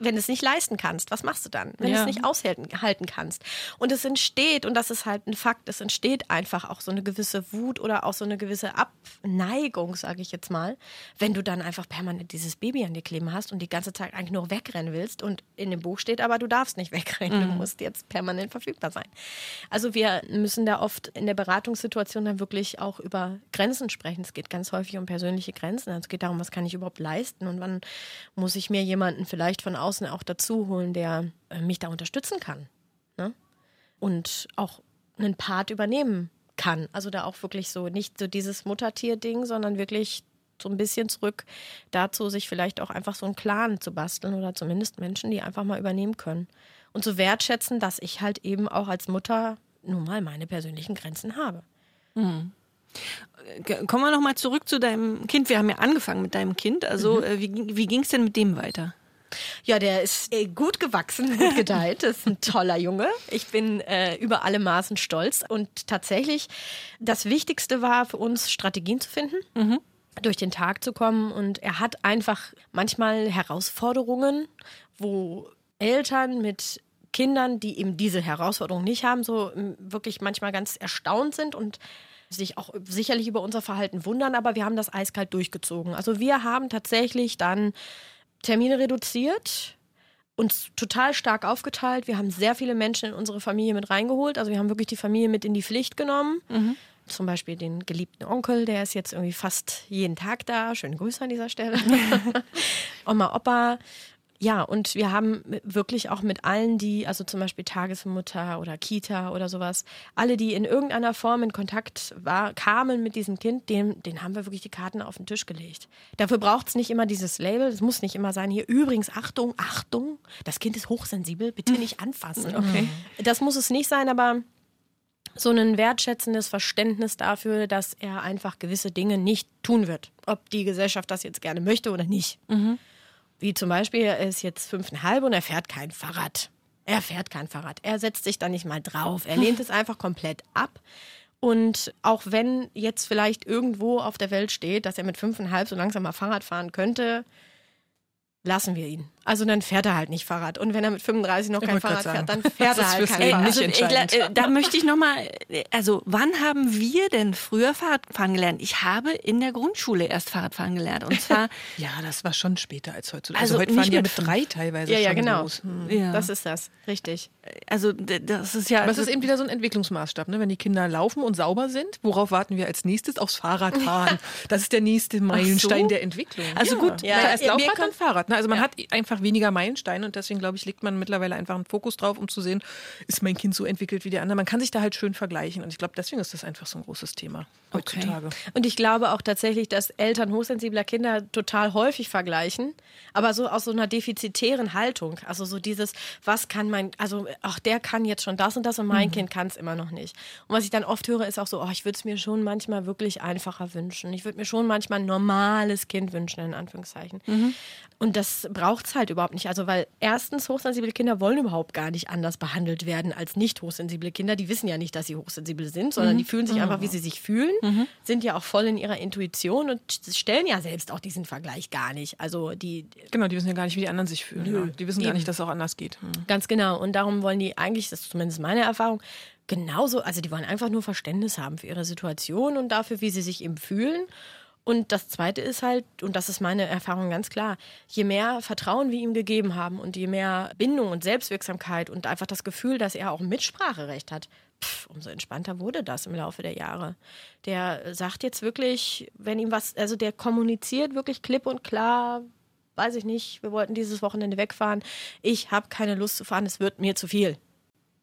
wenn 0.01 0.15
du 0.15 0.20
es 0.20 0.27
nicht 0.27 0.41
leisten 0.41 0.77
kannst, 0.77 1.12
was 1.12 1.24
machst 1.24 1.46
du 1.46 1.50
dann? 1.50 1.74
Wenn 1.77 1.89
ja. 1.89 1.96
du 1.96 2.00
es 2.01 2.05
nicht 2.08 2.25
aushalten 2.25 3.05
kannst. 3.05 3.43
Und 3.77 3.91
es 3.91 4.03
entsteht, 4.03 4.65
und 4.65 4.74
das 4.74 4.89
ist 4.89 5.05
halt 5.05 5.27
ein 5.27 5.34
Fakt, 5.34 5.70
es 5.70 5.81
entsteht 5.81 6.29
einfach 6.29 6.70
auch 6.70 6.81
so 6.81 6.91
eine 6.91 7.03
gewisse 7.03 7.51
Wut 7.53 7.79
oder 7.79 8.03
auch 8.03 8.13
so 8.13 8.25
eine 8.25 8.38
gewisse 8.38 8.74
Abneigung, 8.75 9.96
sage 9.96 10.22
ich 10.22 10.31
jetzt 10.31 10.50
mal, 10.50 10.77
wenn 11.17 11.34
du 11.34 11.43
dann 11.43 11.62
einfach 11.62 11.88
permanent 11.88 12.31
dieses 12.31 12.55
Baby 12.55 12.84
an 12.84 12.93
dir 12.93 13.01
kleben 13.01 13.31
hast 13.31 13.51
und 13.51 13.60
die 13.60 13.70
ganze 13.70 13.93
Zeit 13.93 14.13
eigentlich 14.13 14.31
nur 14.31 14.50
wegrennen 14.50 14.93
willst 14.93 15.24
und 15.24 15.43
in 15.55 15.72
dem 15.72 15.81
Buch 15.81 16.00
steht, 16.00 16.22
aber 16.22 16.39
du 16.39 16.48
darfst 16.48 16.77
nicht 16.77 16.91
wegrennen, 16.91 17.39
mhm. 17.39 17.51
du 17.51 17.58
musst 17.58 17.81
jetzt 17.81 18.10
permanent 18.10 18.51
verfügbar 18.51 18.91
sein. 18.91 19.08
Also 19.70 19.93
wir 19.93 20.22
müssen 20.29 20.65
da 20.65 20.79
oft 20.79 21.10
in 21.10 21.25
der 21.25 21.34
Beratungssituation 21.34 22.25
dann 22.25 22.39
wirklich 22.39 22.79
auch 22.79 23.00
über 23.00 23.38
Grenzen 23.53 23.89
sprechen. 23.89 24.22
Es 24.22 24.34
geht 24.34 24.50
ganz 24.50 24.72
häufig 24.72 24.98
um 24.98 25.05
persönliche 25.05 25.53
Grenzen. 25.53 25.89
Also 25.89 26.01
es 26.01 26.10
geht 26.10 26.24
darum, 26.24 26.39
was 26.39 26.51
kann 26.51 26.65
ich 26.65 26.74
überhaupt 26.74 27.00
leisten 27.00 27.48
und 27.48 27.60
wann 27.60 27.81
muss 28.36 28.55
ich 28.55 28.70
mir 28.70 28.84
jemanden 28.84 29.25
vielleicht 29.25 29.62
von 29.62 29.75
außen 29.75 29.91
außen 29.92 30.08
auch 30.08 30.24
dazu 30.24 30.68
holen, 30.68 30.94
der 30.94 31.26
äh, 31.50 31.60
mich 31.60 31.80
da 31.80 31.90
unterstützen 31.90 32.40
kann. 32.40 32.70
Ne? 33.18 33.34
Und 34.00 34.48
auch 34.56 34.82
einen 35.18 35.36
Part 35.36 35.70
übernehmen 35.70 36.30
kann. 36.56 36.88
Also 36.94 37.10
da 37.10 37.26
auch 37.26 37.36
wirklich 37.44 37.70
so 37.70 37.90
nicht 37.90 38.18
so 38.18 38.28
dieses 38.28 38.64
Muttertier-Ding, 38.64 39.46
sondern 39.46 39.78
wirklich 39.78 40.24
so 40.62 40.70
ein 40.70 40.78
bisschen 40.78 41.10
zurück 41.10 41.44
dazu, 41.90 42.30
sich 42.30 42.48
vielleicht 42.48 42.80
auch 42.80 42.90
einfach 42.90 43.16
so 43.16 43.26
einen 43.26 43.36
Clan 43.36 43.82
zu 43.82 43.92
basteln 43.92 44.34
oder 44.34 44.56
zumindest 44.56 45.00
Menschen, 45.00 45.30
die 45.30 45.42
einfach 45.42 45.66
mal 45.66 45.80
übernehmen 45.80 46.16
können. 46.16 46.48
Und 46.94 47.04
zu 47.04 47.18
wertschätzen, 47.18 47.80
dass 47.80 48.00
ich 48.00 48.22
halt 48.22 48.46
eben 48.46 48.70
auch 48.70 48.88
als 48.88 49.08
Mutter 49.10 49.58
nun 49.84 50.06
mal 50.06 50.22
meine 50.22 50.48
persönlichen 50.48 50.96
Grenzen 50.96 51.36
habe. 51.36 51.64
Mhm. 52.16 52.52
Kommen 53.88 54.04
wir 54.04 54.12
nochmal 54.12 54.36
zurück 54.36 54.70
zu 54.70 54.80
deinem 54.80 55.28
Kind. 55.28 55.50
Wir 55.50 55.58
haben 55.58 55.70
ja 55.70 55.78
angefangen 55.78 56.22
mit 56.22 56.36
deinem 56.36 56.56
Kind. 56.56 56.86
Also 56.86 57.18
mhm. 57.18 57.24
Äh, 57.24 57.40
wie, 57.40 57.76
wie 57.76 57.88
ging 57.88 58.02
es 58.02 58.10
denn 58.10 58.24
mit 58.24 58.36
dem 58.36 58.56
weiter? 58.56 58.94
Ja, 59.64 59.80
der 59.80 60.02
ist 60.02 60.34
äh, 60.34 60.48
gut 60.48 60.80
gewachsen, 60.80 61.38
gut 61.38 61.56
gedeiht. 61.56 62.04
Das 62.04 62.18
ist 62.18 62.28
ein 62.28 62.42
toller 62.42 62.78
Junge. 62.78 63.08
Ich 63.30 63.48
bin 63.48 63.82
äh, 63.82 64.16
über 64.16 64.44
alle 64.44 64.60
Maßen 64.60 64.98
stolz. 64.98 65.44
Und 65.48 65.88
tatsächlich, 65.88 66.48
das 67.00 67.26
Wichtigste 67.26 67.82
war 67.82 68.06
für 68.06 68.18
uns, 68.18 68.52
Strategien 68.52 69.00
zu 69.00 69.10
finden. 69.10 69.38
Mhm 69.56 69.80
durch 70.22 70.36
den 70.36 70.52
Tag 70.52 70.84
zu 70.84 70.92
kommen. 70.92 71.32
Und 71.32 71.64
er 71.64 71.80
hat 71.80 72.04
einfach 72.04 72.54
manchmal 72.74 73.30
Herausforderungen, 73.30 74.48
wo 74.98 75.50
Eltern 75.80 76.42
mit 76.42 76.82
Kindern, 77.14 77.60
die 77.60 77.80
eben 77.80 77.98
diese 77.98 78.22
Herausforderungen 78.22 78.86
nicht 78.86 79.04
haben, 79.04 79.24
so 79.24 79.52
wirklich 79.80 80.22
manchmal 80.22 80.52
ganz 80.52 80.76
erstaunt 80.76 81.36
sind 81.36 81.56
und 81.56 81.80
sich 82.30 82.58
auch 82.58 82.70
sicherlich 82.84 83.28
über 83.28 83.42
unser 83.42 83.62
Verhalten 83.62 84.06
wundern, 84.06 84.36
aber 84.36 84.56
wir 84.56 84.64
haben 84.64 84.78
das 84.78 84.94
eiskalt 84.94 85.34
durchgezogen. 85.34 85.94
Also 85.94 86.20
wir 86.20 86.44
haben 86.44 86.70
tatsächlich 86.70 87.38
dann 87.38 87.74
Termine 88.42 88.80
reduziert, 88.80 89.78
uns 90.36 90.72
total 90.76 91.14
stark 91.14 91.46
aufgeteilt. 91.46 92.08
Wir 92.08 92.18
haben 92.18 92.32
sehr 92.32 92.56
viele 92.56 92.76
Menschen 92.76 93.10
in 93.10 93.14
unsere 93.14 93.40
Familie 93.40 93.74
mit 93.74 93.90
reingeholt. 93.90 94.38
Also 94.38 94.52
wir 94.52 94.58
haben 94.58 94.70
wirklich 94.70 94.88
die 94.88 94.98
Familie 94.98 95.30
mit 95.30 95.46
in 95.46 95.54
die 95.54 95.64
Pflicht 95.64 95.98
genommen. 95.98 96.42
Mhm. 96.50 96.76
Zum 97.08 97.26
Beispiel 97.26 97.56
den 97.56 97.86
geliebten 97.86 98.24
Onkel, 98.24 98.66
der 98.66 98.84
ist 98.84 98.94
jetzt 98.94 99.14
irgendwie 99.14 99.34
fast 99.34 99.84
jeden 99.90 100.16
Tag 100.16 100.46
da. 100.46 100.75
Schöne 100.75 100.96
Grüße 100.96 101.22
an 101.24 101.30
dieser 101.30 101.50
Stelle. 101.50 101.77
Oma, 103.06 103.36
Opa, 103.36 103.80
ja, 104.42 104.64
und 104.64 104.96
wir 104.96 105.12
haben 105.12 105.44
wirklich 105.64 106.10
auch 106.10 106.24
mit 106.24 106.46
allen, 106.46 106.80
die, 106.80 107.06
also 107.06 107.24
zum 107.24 107.40
Beispiel 107.40 107.64
Tagesmutter 107.64 108.60
oder 108.60 108.75
Kita 108.75 109.30
oder 109.30 109.48
sowas, 109.48 109.86
alle, 110.16 110.36
die 110.36 110.56
in 110.56 110.66
irgendeiner 110.66 111.14
Form 111.14 111.44
in 111.44 111.54
Kontakt 111.54 112.16
war, 112.18 112.51
kamen 112.56 113.04
mit 113.04 113.14
diesem 113.14 113.38
Kind, 113.38 113.70
den, 113.70 114.01
den 114.01 114.24
haben 114.24 114.34
wir 114.34 114.48
wirklich 114.48 114.62
die 114.62 114.70
Karten 114.70 115.04
auf 115.04 115.18
den 115.18 115.27
Tisch 115.27 115.46
gelegt. 115.46 115.88
Dafür 116.18 116.40
braucht 116.40 116.70
es 116.70 116.75
nicht 116.75 116.90
immer 116.90 117.06
dieses 117.06 117.38
Label, 117.38 117.68
es 117.68 117.82
muss 117.82 118.01
nicht 118.01 118.16
immer 118.16 118.34
sein, 118.34 118.50
hier 118.50 118.68
übrigens, 118.68 119.12
Achtung, 119.12 119.54
Achtung, 119.58 120.18
das 120.44 120.60
Kind 120.60 120.75
ist 120.75 120.90
hochsensibel, 120.90 121.51
bitte 121.51 121.74
nicht 121.74 122.00
anfassen. 122.00 122.56
Okay. 122.56 122.90
Das 123.24 123.42
muss 123.42 123.56
es 123.56 123.70
nicht 123.70 123.88
sein, 123.88 124.10
aber 124.10 124.42
so 125.36 125.51
ein 125.51 125.77
wertschätzendes 125.77 126.48
Verständnis 126.48 127.16
dafür, 127.16 127.68
dass 127.68 127.94
er 127.94 128.24
einfach 128.24 128.58
gewisse 128.58 128.90
Dinge 128.90 129.20
nicht 129.20 129.48
tun 129.62 129.86
wird. 129.86 130.12
Ob 130.25 130.50
die 130.50 130.64
Gesellschaft 130.64 131.12
das 131.12 131.22
jetzt 131.22 131.42
gerne 131.44 131.62
möchte 131.62 131.92
oder 131.92 132.06
nicht. 132.06 132.40
Mhm. 132.50 132.80
Wie 133.42 133.56
zum 133.56 133.70
Beispiel, 133.70 134.01
er 134.01 134.20
ist 134.20 134.44
jetzt 134.44 134.70
fünfeinhalb 134.70 135.24
und 135.24 135.34
er 135.34 135.42
fährt 135.42 135.68
kein 135.68 135.90
Fahrrad. 135.90 136.51
Er 136.86 137.01
fährt 137.01 137.32
kein 137.32 137.48
Fahrrad. 137.48 137.80
Er 137.82 137.98
setzt 137.98 138.24
sich 138.24 138.38
da 138.38 138.50
nicht 138.50 138.66
mal 138.66 138.82
drauf. 138.82 139.24
Er 139.25 139.36
lehnt 139.36 139.60
es 139.60 139.72
einfach 139.72 139.98
komplett 139.98 140.44
ab. 140.54 140.80
Und 141.40 141.92
auch 142.04 142.22
wenn 142.25 142.70
jetzt 142.75 143.08
vielleicht 143.08 143.48
irgendwo 143.48 143.98
auf 143.98 144.20
der 144.20 144.30
Welt 144.30 144.51
steht, 144.51 144.86
dass 144.86 145.00
er 145.00 145.04
mit 145.04 145.18
fünfeinhalb 145.18 145.68
so 145.68 145.75
langsam 145.75 146.04
mal 146.04 146.12
Fahrrad 146.12 146.44
fahren 146.44 146.72
könnte, 146.72 147.25
lassen 148.44 148.75
wir 148.75 148.86
ihn. 148.86 149.10
Also 149.24 149.46
dann 149.46 149.62
fährt 149.62 149.86
er 149.86 149.96
halt 149.96 150.10
nicht 150.10 150.25
Fahrrad. 150.25 150.57
Und 150.57 150.74
wenn 150.74 150.84
er 150.84 150.92
mit 150.92 151.01
35 151.01 151.51
noch 151.51 151.62
kein 151.62 151.79
Fahrrad 151.79 152.03
fährt, 152.03 152.29
dann 152.29 152.42
fährt 152.42 152.77
er 152.77 152.92
halt 152.92 153.07
kein 153.07 153.29
Fahrrad. 153.29 153.46
Also, 153.46 153.62
ich, 153.62 153.81
äh, 153.81 154.29
da 154.34 154.48
möchte 154.48 154.77
ich 154.77 154.84
nochmal, 154.84 155.29
also 155.72 156.01
wann 156.05 156.31
haben 156.42 156.74
wir 156.74 157.10
denn 157.10 157.34
früher 157.34 157.74
Fahrradfahren 157.74 158.34
gelernt? 158.34 158.62
Ich 158.62 158.81
habe 158.84 159.12
in 159.12 159.40
der 159.40 159.51
Grundschule 159.51 160.05
erst 160.05 160.29
Fahrradfahren 160.29 160.75
gelernt. 160.75 161.03
Und 161.03 161.22
zwar. 161.22 161.50
ja, 161.77 161.90
das 162.01 162.24
war 162.24 162.34
schon 162.34 162.57
später 162.57 162.94
als 162.94 163.14
heutzutage. 163.14 163.42
Also, 163.42 163.55
also 163.55 163.62
heute 163.62 163.74
fahren 163.74 163.92
die 163.92 163.98
mit 163.98 164.12
drei 164.16 164.46
teilweise 164.46 164.92
ja, 164.92 165.00
ja, 165.00 165.10
schon 165.10 165.16
genau. 165.18 165.42
los. 165.44 165.62
Hm. 165.64 165.90
Ja. 165.90 166.12
Das 166.12 166.29
ist 166.29 166.46
das, 166.46 166.72
richtig. 166.88 167.29
Also 167.68 167.92
das 167.92 168.55
ist 168.55 168.70
ja. 168.70 168.84
Aber 168.84 168.92
es 168.92 168.98
ist 168.98 169.07
eben 169.07 169.22
wieder 169.24 169.38
so 169.38 169.44
ein 169.44 169.50
Entwicklungsmaßstab, 169.50 170.27
ne? 170.27 170.40
Wenn 170.40 170.50
die 170.50 170.57
Kinder 170.57 170.88
laufen 170.88 171.24
und 171.24 171.36
sauber 171.36 171.70
sind, 171.70 172.00
worauf 172.03 172.31
warten 172.31 172.55
wir 172.55 172.68
als 172.68 172.86
nächstes? 172.86 173.18
Aufs 173.18 173.36
Fahrradfahren. 173.36 174.20
Das 174.48 174.62
ist 174.62 174.72
der 174.72 174.81
nächste 174.81 175.22
Meilenstein 175.22 175.84
so? 175.84 175.88
der 175.88 176.03
Entwicklung. 176.03 176.46
Also 176.55 176.75
ja. 176.75 176.81
gut, 176.81 177.01
ja. 177.01 177.20
erst 177.20 177.46
Laufrad, 177.46 177.77
dann 177.77 177.92
Fahrrad. 177.92 178.29
Ne? 178.29 178.36
Also 178.36 178.50
man 178.50 178.60
hat 178.60 178.75
einfach 178.92 179.11
weniger 179.20 179.52
Meilensteine 179.52 179.92
Stein 179.92 180.04
und 180.06 180.16
deswegen, 180.16 180.40
glaube 180.40 180.58
ich, 180.58 180.66
legt 180.66 180.84
man 180.84 180.98
mittlerweile 180.98 181.36
einfach 181.36 181.56
einen 181.56 181.66
Fokus 181.66 181.98
drauf, 181.98 182.18
um 182.18 182.28
zu 182.28 182.42
sehen, 182.42 182.64
ist 183.08 183.22
mein 183.22 183.36
Kind 183.36 183.54
so 183.54 183.66
entwickelt 183.66 184.06
wie 184.06 184.10
der 184.10 184.22
andere. 184.22 184.36
Man 184.38 184.46
kann 184.46 184.60
sich 184.60 184.72
da 184.72 184.80
halt 184.80 184.96
schön 184.96 185.14
vergleichen 185.14 185.64
und 185.64 185.70
ich 185.70 185.78
glaube, 185.78 185.94
deswegen 185.98 186.22
ist 186.22 186.34
das 186.34 186.44
einfach 186.44 186.68
so 186.68 186.80
ein 186.80 186.84
großes 186.84 187.16
Thema 187.16 187.48
heutzutage. 187.74 188.28
Okay. 188.28 188.52
Und 188.54 188.66
ich 188.66 188.76
glaube 188.76 189.12
auch 189.12 189.22
tatsächlich, 189.22 189.68
dass 189.68 189.90
Eltern 189.92 190.32
hochsensibler 190.32 190.84
Kinder 190.84 191.30
total 191.32 191.74
häufig 191.74 192.10
vergleichen, 192.10 192.74
aber 193.14 193.34
so 193.34 193.48
aus 193.48 193.66
so 193.66 193.72
einer 193.72 193.88
defizitären 193.88 194.74
Haltung. 194.74 195.20
Also 195.26 195.46
so 195.46 195.60
dieses, 195.60 195.94
was 196.24 196.48
kann 196.48 196.70
mein, 196.70 196.92
also 196.98 197.28
auch 197.42 197.60
der 197.60 197.80
kann 197.80 198.06
jetzt 198.06 198.24
schon 198.24 198.38
das 198.38 198.56
und 198.56 198.66
das 198.66 198.80
und 198.80 198.88
mein 198.88 199.10
mhm. 199.10 199.14
Kind 199.14 199.32
kann 199.32 199.48
es 199.48 199.58
immer 199.58 199.76
noch 199.76 199.92
nicht. 199.92 200.16
Und 200.48 200.56
was 200.56 200.64
ich 200.64 200.70
dann 200.70 200.84
oft 200.84 201.08
höre, 201.08 201.28
ist 201.28 201.40
auch 201.40 201.48
so, 201.48 201.62
oh, 201.62 201.70
ich 201.72 201.86
würde 201.86 201.98
es 201.98 202.06
mir 202.06 202.18
schon 202.18 202.44
manchmal 202.44 202.86
wirklich 202.86 203.22
einfacher 203.22 203.74
wünschen. 203.74 204.14
Ich 204.14 204.26
würde 204.26 204.38
mir 204.38 204.46
schon 204.46 204.68
manchmal 204.68 205.00
ein 205.00 205.06
normales 205.06 205.88
Kind 205.88 206.14
wünschen, 206.14 206.46
in 206.46 206.54
Anführungszeichen. 206.54 207.22
Mhm. 207.26 207.54
Und 208.00 208.16
das 208.16 208.48
braucht 208.52 208.88
es 208.88 208.96
halt 208.96 209.00
überhaupt 209.09 209.33
nicht. 209.33 209.48
Also, 209.48 209.68
weil 209.68 209.87
erstens, 210.00 210.50
hochsensible 210.50 210.92
Kinder 210.92 211.20
wollen 211.20 211.40
überhaupt 211.40 211.74
gar 211.74 211.92
nicht 211.92 212.09
anders 212.09 212.37
behandelt 212.37 212.85
werden 212.85 213.14
als 213.14 213.35
nicht 213.35 213.61
hochsensible 213.61 214.11
Kinder. 214.11 214.35
Die 214.35 214.50
wissen 214.50 214.68
ja 214.68 214.77
nicht, 214.77 214.96
dass 214.96 215.07
sie 215.07 215.16
hochsensibel 215.16 215.68
sind, 215.68 215.94
sondern 215.94 216.14
mhm. 216.14 216.20
die 216.20 216.24
fühlen 216.24 216.48
sich 216.48 216.57
mhm. 216.57 216.64
einfach, 216.64 216.81
wie 216.81 216.87
sie 216.87 217.00
sich 217.00 217.22
fühlen, 217.22 217.53
mhm. 217.61 217.87
sind 218.03 218.24
ja 218.24 218.35
auch 218.35 218.44
voll 218.44 218.66
in 218.66 218.77
ihrer 218.77 218.98
Intuition 218.98 219.70
und 219.70 219.81
stellen 220.14 220.48
ja 220.48 220.61
selbst 220.61 220.92
auch 220.92 221.00
diesen 221.00 221.25
Vergleich 221.25 221.70
gar 221.70 221.94
nicht. 221.94 222.20
Also, 222.20 222.51
die. 222.51 222.87
Genau, 223.11 223.27
die 223.27 223.35
wissen 223.35 223.48
ja 223.48 223.53
gar 223.53 223.66
nicht, 223.66 223.75
wie 223.75 223.81
die 223.81 223.90
anderen 223.90 224.07
sich 224.07 224.25
fühlen. 224.25 224.51
Nö, 224.51 224.66
ja. 224.66 224.72
Die 224.72 224.87
wissen 224.87 225.01
eben. 225.01 225.09
gar 225.09 225.14
nicht, 225.14 225.27
dass 225.27 225.37
es 225.37 225.42
auch 225.42 225.50
anders 225.50 225.77
geht. 225.77 225.98
Mhm. 226.01 226.27
Ganz 226.27 226.48
genau. 226.48 226.79
Und 226.79 226.94
darum 226.94 227.22
wollen 227.22 227.40
die 227.40 227.57
eigentlich, 227.57 227.90
das 227.90 228.01
ist 228.01 228.11
zumindest 228.11 228.40
meine 228.40 228.61
Erfahrung, 228.61 229.01
genauso, 229.48 230.01
also 230.01 230.22
die 230.22 230.31
wollen 230.31 230.46
einfach 230.46 230.70
nur 230.70 230.81
Verständnis 230.81 231.37
haben 231.37 231.57
für 231.57 231.68
ihre 231.68 231.83
Situation 231.83 232.57
und 232.57 232.70
dafür, 232.70 233.01
wie 233.01 233.09
sie 233.09 233.22
sich 233.22 233.44
eben 233.44 233.57
fühlen. 233.57 234.07
Und 234.64 234.92
das 234.92 235.08
Zweite 235.08 235.42
ist 235.42 235.64
halt, 235.64 235.86
und 236.04 236.16
das 236.16 236.30
ist 236.30 236.40
meine 236.40 236.68
Erfahrung 236.68 237.10
ganz 237.10 237.30
klar, 237.30 237.58
je 237.88 238.04
mehr 238.04 238.42
Vertrauen 238.42 238.92
wir 238.92 239.00
ihm 239.00 239.14
gegeben 239.14 239.56
haben 239.56 239.80
und 239.80 239.96
je 239.96 240.08
mehr 240.08 240.52
Bindung 240.58 240.92
und 240.92 241.04
Selbstwirksamkeit 241.04 241.90
und 241.90 242.06
einfach 242.06 242.28
das 242.28 242.44
Gefühl, 242.44 242.78
dass 242.78 242.94
er 242.94 243.12
auch 243.12 243.22
Mitspracherecht 243.22 244.12
hat, 244.12 244.30
pff, 244.64 244.86
umso 244.88 245.10
entspannter 245.10 245.60
wurde 245.60 245.84
das 245.84 246.06
im 246.06 246.14
Laufe 246.14 246.44
der 246.44 246.54
Jahre. 246.54 246.96
Der 247.46 247.96
sagt 247.96 248.22
jetzt 248.24 248.44
wirklich, 248.44 249.12
wenn 249.18 249.40
ihm 249.40 249.52
was, 249.52 249.76
also 249.76 249.96
der 249.96 250.12
kommuniziert 250.12 250.94
wirklich 250.94 251.24
klipp 251.24 251.48
und 251.48 251.64
klar, 251.64 252.22
weiß 252.76 252.96
ich 252.96 253.06
nicht, 253.06 253.42
wir 253.42 253.52
wollten 253.52 253.74
dieses 253.74 254.02
Wochenende 254.02 254.38
wegfahren, 254.38 254.84
ich 255.24 255.50
habe 255.52 255.70
keine 255.70 255.96
Lust 255.96 256.18
zu 256.18 256.24
fahren, 256.24 256.46
es 256.46 256.60
wird 256.60 256.80
mir 256.80 256.96
zu 256.96 257.08
viel. 257.08 257.38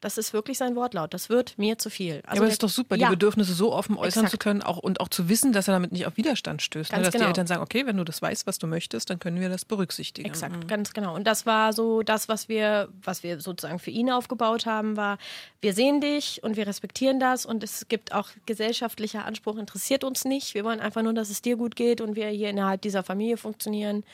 Das 0.00 0.16
ist 0.16 0.32
wirklich 0.32 0.58
sein 0.58 0.76
Wortlaut. 0.76 1.12
Das 1.12 1.28
wird 1.28 1.58
mir 1.58 1.76
zu 1.76 1.90
viel. 1.90 2.22
Also 2.24 2.26
ja, 2.26 2.32
aber 2.32 2.44
das 2.44 2.54
ist 2.54 2.62
doch 2.62 2.68
super, 2.68 2.96
ja, 2.96 3.08
die 3.08 3.14
Bedürfnisse 3.14 3.52
so 3.52 3.72
offen 3.72 3.96
äußern 3.96 4.24
Exakt. 4.24 4.30
zu 4.30 4.38
können 4.38 4.62
auch, 4.62 4.78
und 4.78 5.00
auch 5.00 5.08
zu 5.08 5.28
wissen, 5.28 5.52
dass 5.52 5.66
er 5.66 5.74
damit 5.74 5.90
nicht 5.90 6.06
auf 6.06 6.16
Widerstand 6.16 6.62
stößt. 6.62 6.92
Ne? 6.92 6.98
Dass 6.98 7.10
die 7.10 7.18
genau. 7.18 7.28
Eltern 7.28 7.48
sagen, 7.48 7.62
okay, 7.62 7.84
wenn 7.84 7.96
du 7.96 8.04
das 8.04 8.22
weißt, 8.22 8.46
was 8.46 8.58
du 8.58 8.68
möchtest, 8.68 9.10
dann 9.10 9.18
können 9.18 9.40
wir 9.40 9.48
das 9.48 9.64
berücksichtigen. 9.64 10.28
Exakt, 10.28 10.68
ganz 10.68 10.92
genau. 10.92 11.14
Und 11.14 11.24
das 11.26 11.46
war 11.46 11.72
so 11.72 12.02
das, 12.02 12.28
was 12.28 12.48
wir, 12.48 12.88
was 13.02 13.24
wir 13.24 13.40
sozusagen 13.40 13.80
für 13.80 13.90
ihn 13.90 14.10
aufgebaut 14.10 14.66
haben, 14.66 14.96
war, 14.96 15.18
wir 15.60 15.72
sehen 15.72 16.00
dich 16.00 16.42
und 16.44 16.56
wir 16.56 16.66
respektieren 16.66 17.18
das 17.18 17.44
und 17.44 17.64
es 17.64 17.88
gibt 17.88 18.12
auch 18.12 18.28
gesellschaftlicher 18.46 19.24
Anspruch, 19.24 19.56
interessiert 19.56 20.04
uns 20.04 20.24
nicht. 20.24 20.54
Wir 20.54 20.64
wollen 20.64 20.80
einfach 20.80 21.02
nur, 21.02 21.12
dass 21.12 21.28
es 21.28 21.42
dir 21.42 21.56
gut 21.56 21.74
geht 21.74 22.00
und 22.00 22.14
wir 22.14 22.28
hier 22.28 22.50
innerhalb 22.50 22.82
dieser 22.82 23.02
Familie 23.02 23.36
funktionieren. 23.36 24.04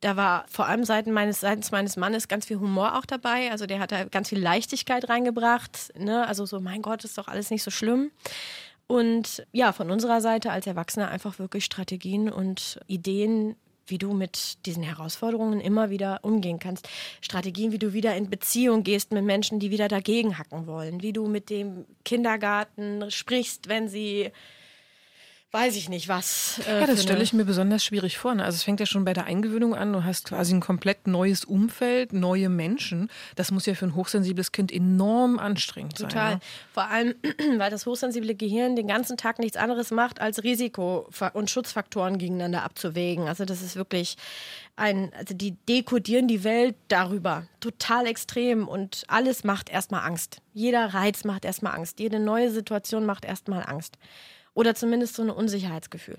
Da 0.00 0.16
war 0.16 0.46
vor 0.48 0.66
allem 0.66 0.84
seitens 0.84 1.12
meines, 1.12 1.40
seitens 1.40 1.70
meines 1.70 1.96
Mannes 1.96 2.28
ganz 2.28 2.46
viel 2.46 2.58
Humor 2.58 2.96
auch 2.96 3.04
dabei. 3.04 3.50
Also 3.50 3.66
der 3.66 3.80
hat 3.80 3.92
da 3.92 4.04
ganz 4.04 4.30
viel 4.30 4.40
Leichtigkeit 4.40 5.08
reingebracht. 5.08 5.92
Ne? 5.98 6.26
Also 6.26 6.46
so, 6.46 6.58
mein 6.60 6.80
Gott, 6.80 7.04
ist 7.04 7.18
doch 7.18 7.28
alles 7.28 7.50
nicht 7.50 7.62
so 7.62 7.70
schlimm. 7.70 8.10
Und 8.86 9.46
ja, 9.52 9.72
von 9.72 9.90
unserer 9.90 10.20
Seite 10.20 10.50
als 10.50 10.66
Erwachsene 10.66 11.08
einfach 11.08 11.38
wirklich 11.38 11.64
Strategien 11.64 12.30
und 12.30 12.80
Ideen, 12.88 13.54
wie 13.86 13.98
du 13.98 14.12
mit 14.14 14.64
diesen 14.66 14.82
Herausforderungen 14.82 15.60
immer 15.60 15.90
wieder 15.90 16.20
umgehen 16.22 16.58
kannst. 16.58 16.88
Strategien, 17.20 17.72
wie 17.72 17.78
du 17.78 17.92
wieder 17.92 18.16
in 18.16 18.30
Beziehung 18.30 18.82
gehst 18.82 19.12
mit 19.12 19.24
Menschen, 19.24 19.60
die 19.60 19.70
wieder 19.70 19.88
dagegen 19.88 20.38
hacken 20.38 20.66
wollen. 20.66 21.02
Wie 21.02 21.12
du 21.12 21.26
mit 21.26 21.50
dem 21.50 21.84
Kindergarten 22.04 23.10
sprichst, 23.10 23.68
wenn 23.68 23.88
sie, 23.88 24.30
weiß 25.52 25.74
ich 25.76 25.88
nicht 25.88 26.08
was. 26.08 26.60
äh, 26.68 26.80
Ja, 26.80 26.86
das 26.86 27.02
stelle 27.02 27.22
ich 27.22 27.32
mir 27.32 27.44
besonders 27.44 27.84
schwierig 27.84 28.18
vor. 28.18 28.34
ne? 28.34 28.44
Also 28.44 28.56
es 28.56 28.62
fängt 28.62 28.78
ja 28.78 28.86
schon 28.86 29.04
bei 29.04 29.12
der 29.12 29.24
Eingewöhnung 29.24 29.74
an. 29.74 29.92
Du 29.92 30.04
hast 30.04 30.28
quasi 30.28 30.54
ein 30.54 30.60
komplett 30.60 31.06
neues 31.08 31.44
Umfeld, 31.44 32.12
neue 32.12 32.48
Menschen. 32.48 33.10
Das 33.34 33.50
muss 33.50 33.66
ja 33.66 33.74
für 33.74 33.86
ein 33.86 33.94
hochsensibles 33.96 34.52
Kind 34.52 34.70
enorm 34.70 35.38
anstrengend 35.38 35.96
Total. 35.96 36.10
sein. 36.12 36.34
ne? 36.34 36.40
Vor 36.72 36.84
allem, 36.84 37.14
weil 37.58 37.70
das 37.70 37.84
hochsensible 37.86 38.34
Gehirn 38.36 38.76
den 38.76 38.86
ganzen 38.86 39.16
Tag 39.16 39.38
nichts 39.40 39.56
anderes 39.56 39.90
macht, 39.90 40.20
als 40.20 40.42
Risiko- 40.44 41.08
und 41.32 41.50
Schutzfaktoren 41.50 42.18
gegeneinander 42.18 42.62
abzuwägen. 42.62 43.26
Also 43.26 43.44
das 43.44 43.60
ist 43.62 43.74
wirklich 43.74 44.16
ein, 44.76 45.12
also 45.18 45.34
die 45.34 45.56
dekodieren 45.68 46.28
die 46.28 46.44
Welt 46.44 46.76
darüber. 46.88 47.46
Total 47.58 48.06
extrem 48.06 48.68
und 48.68 49.02
alles 49.08 49.42
macht 49.44 49.68
erstmal 49.68 50.06
Angst. 50.06 50.42
Jeder 50.54 50.94
Reiz 50.94 51.24
macht 51.24 51.44
erstmal 51.44 51.74
Angst. 51.74 51.98
Jede 51.98 52.20
neue 52.20 52.50
Situation 52.50 53.04
macht 53.04 53.24
erstmal 53.24 53.64
Angst. 53.64 53.98
Oder 54.54 54.74
zumindest 54.74 55.14
so 55.14 55.22
ein 55.22 55.30
Unsicherheitsgefühl. 55.30 56.18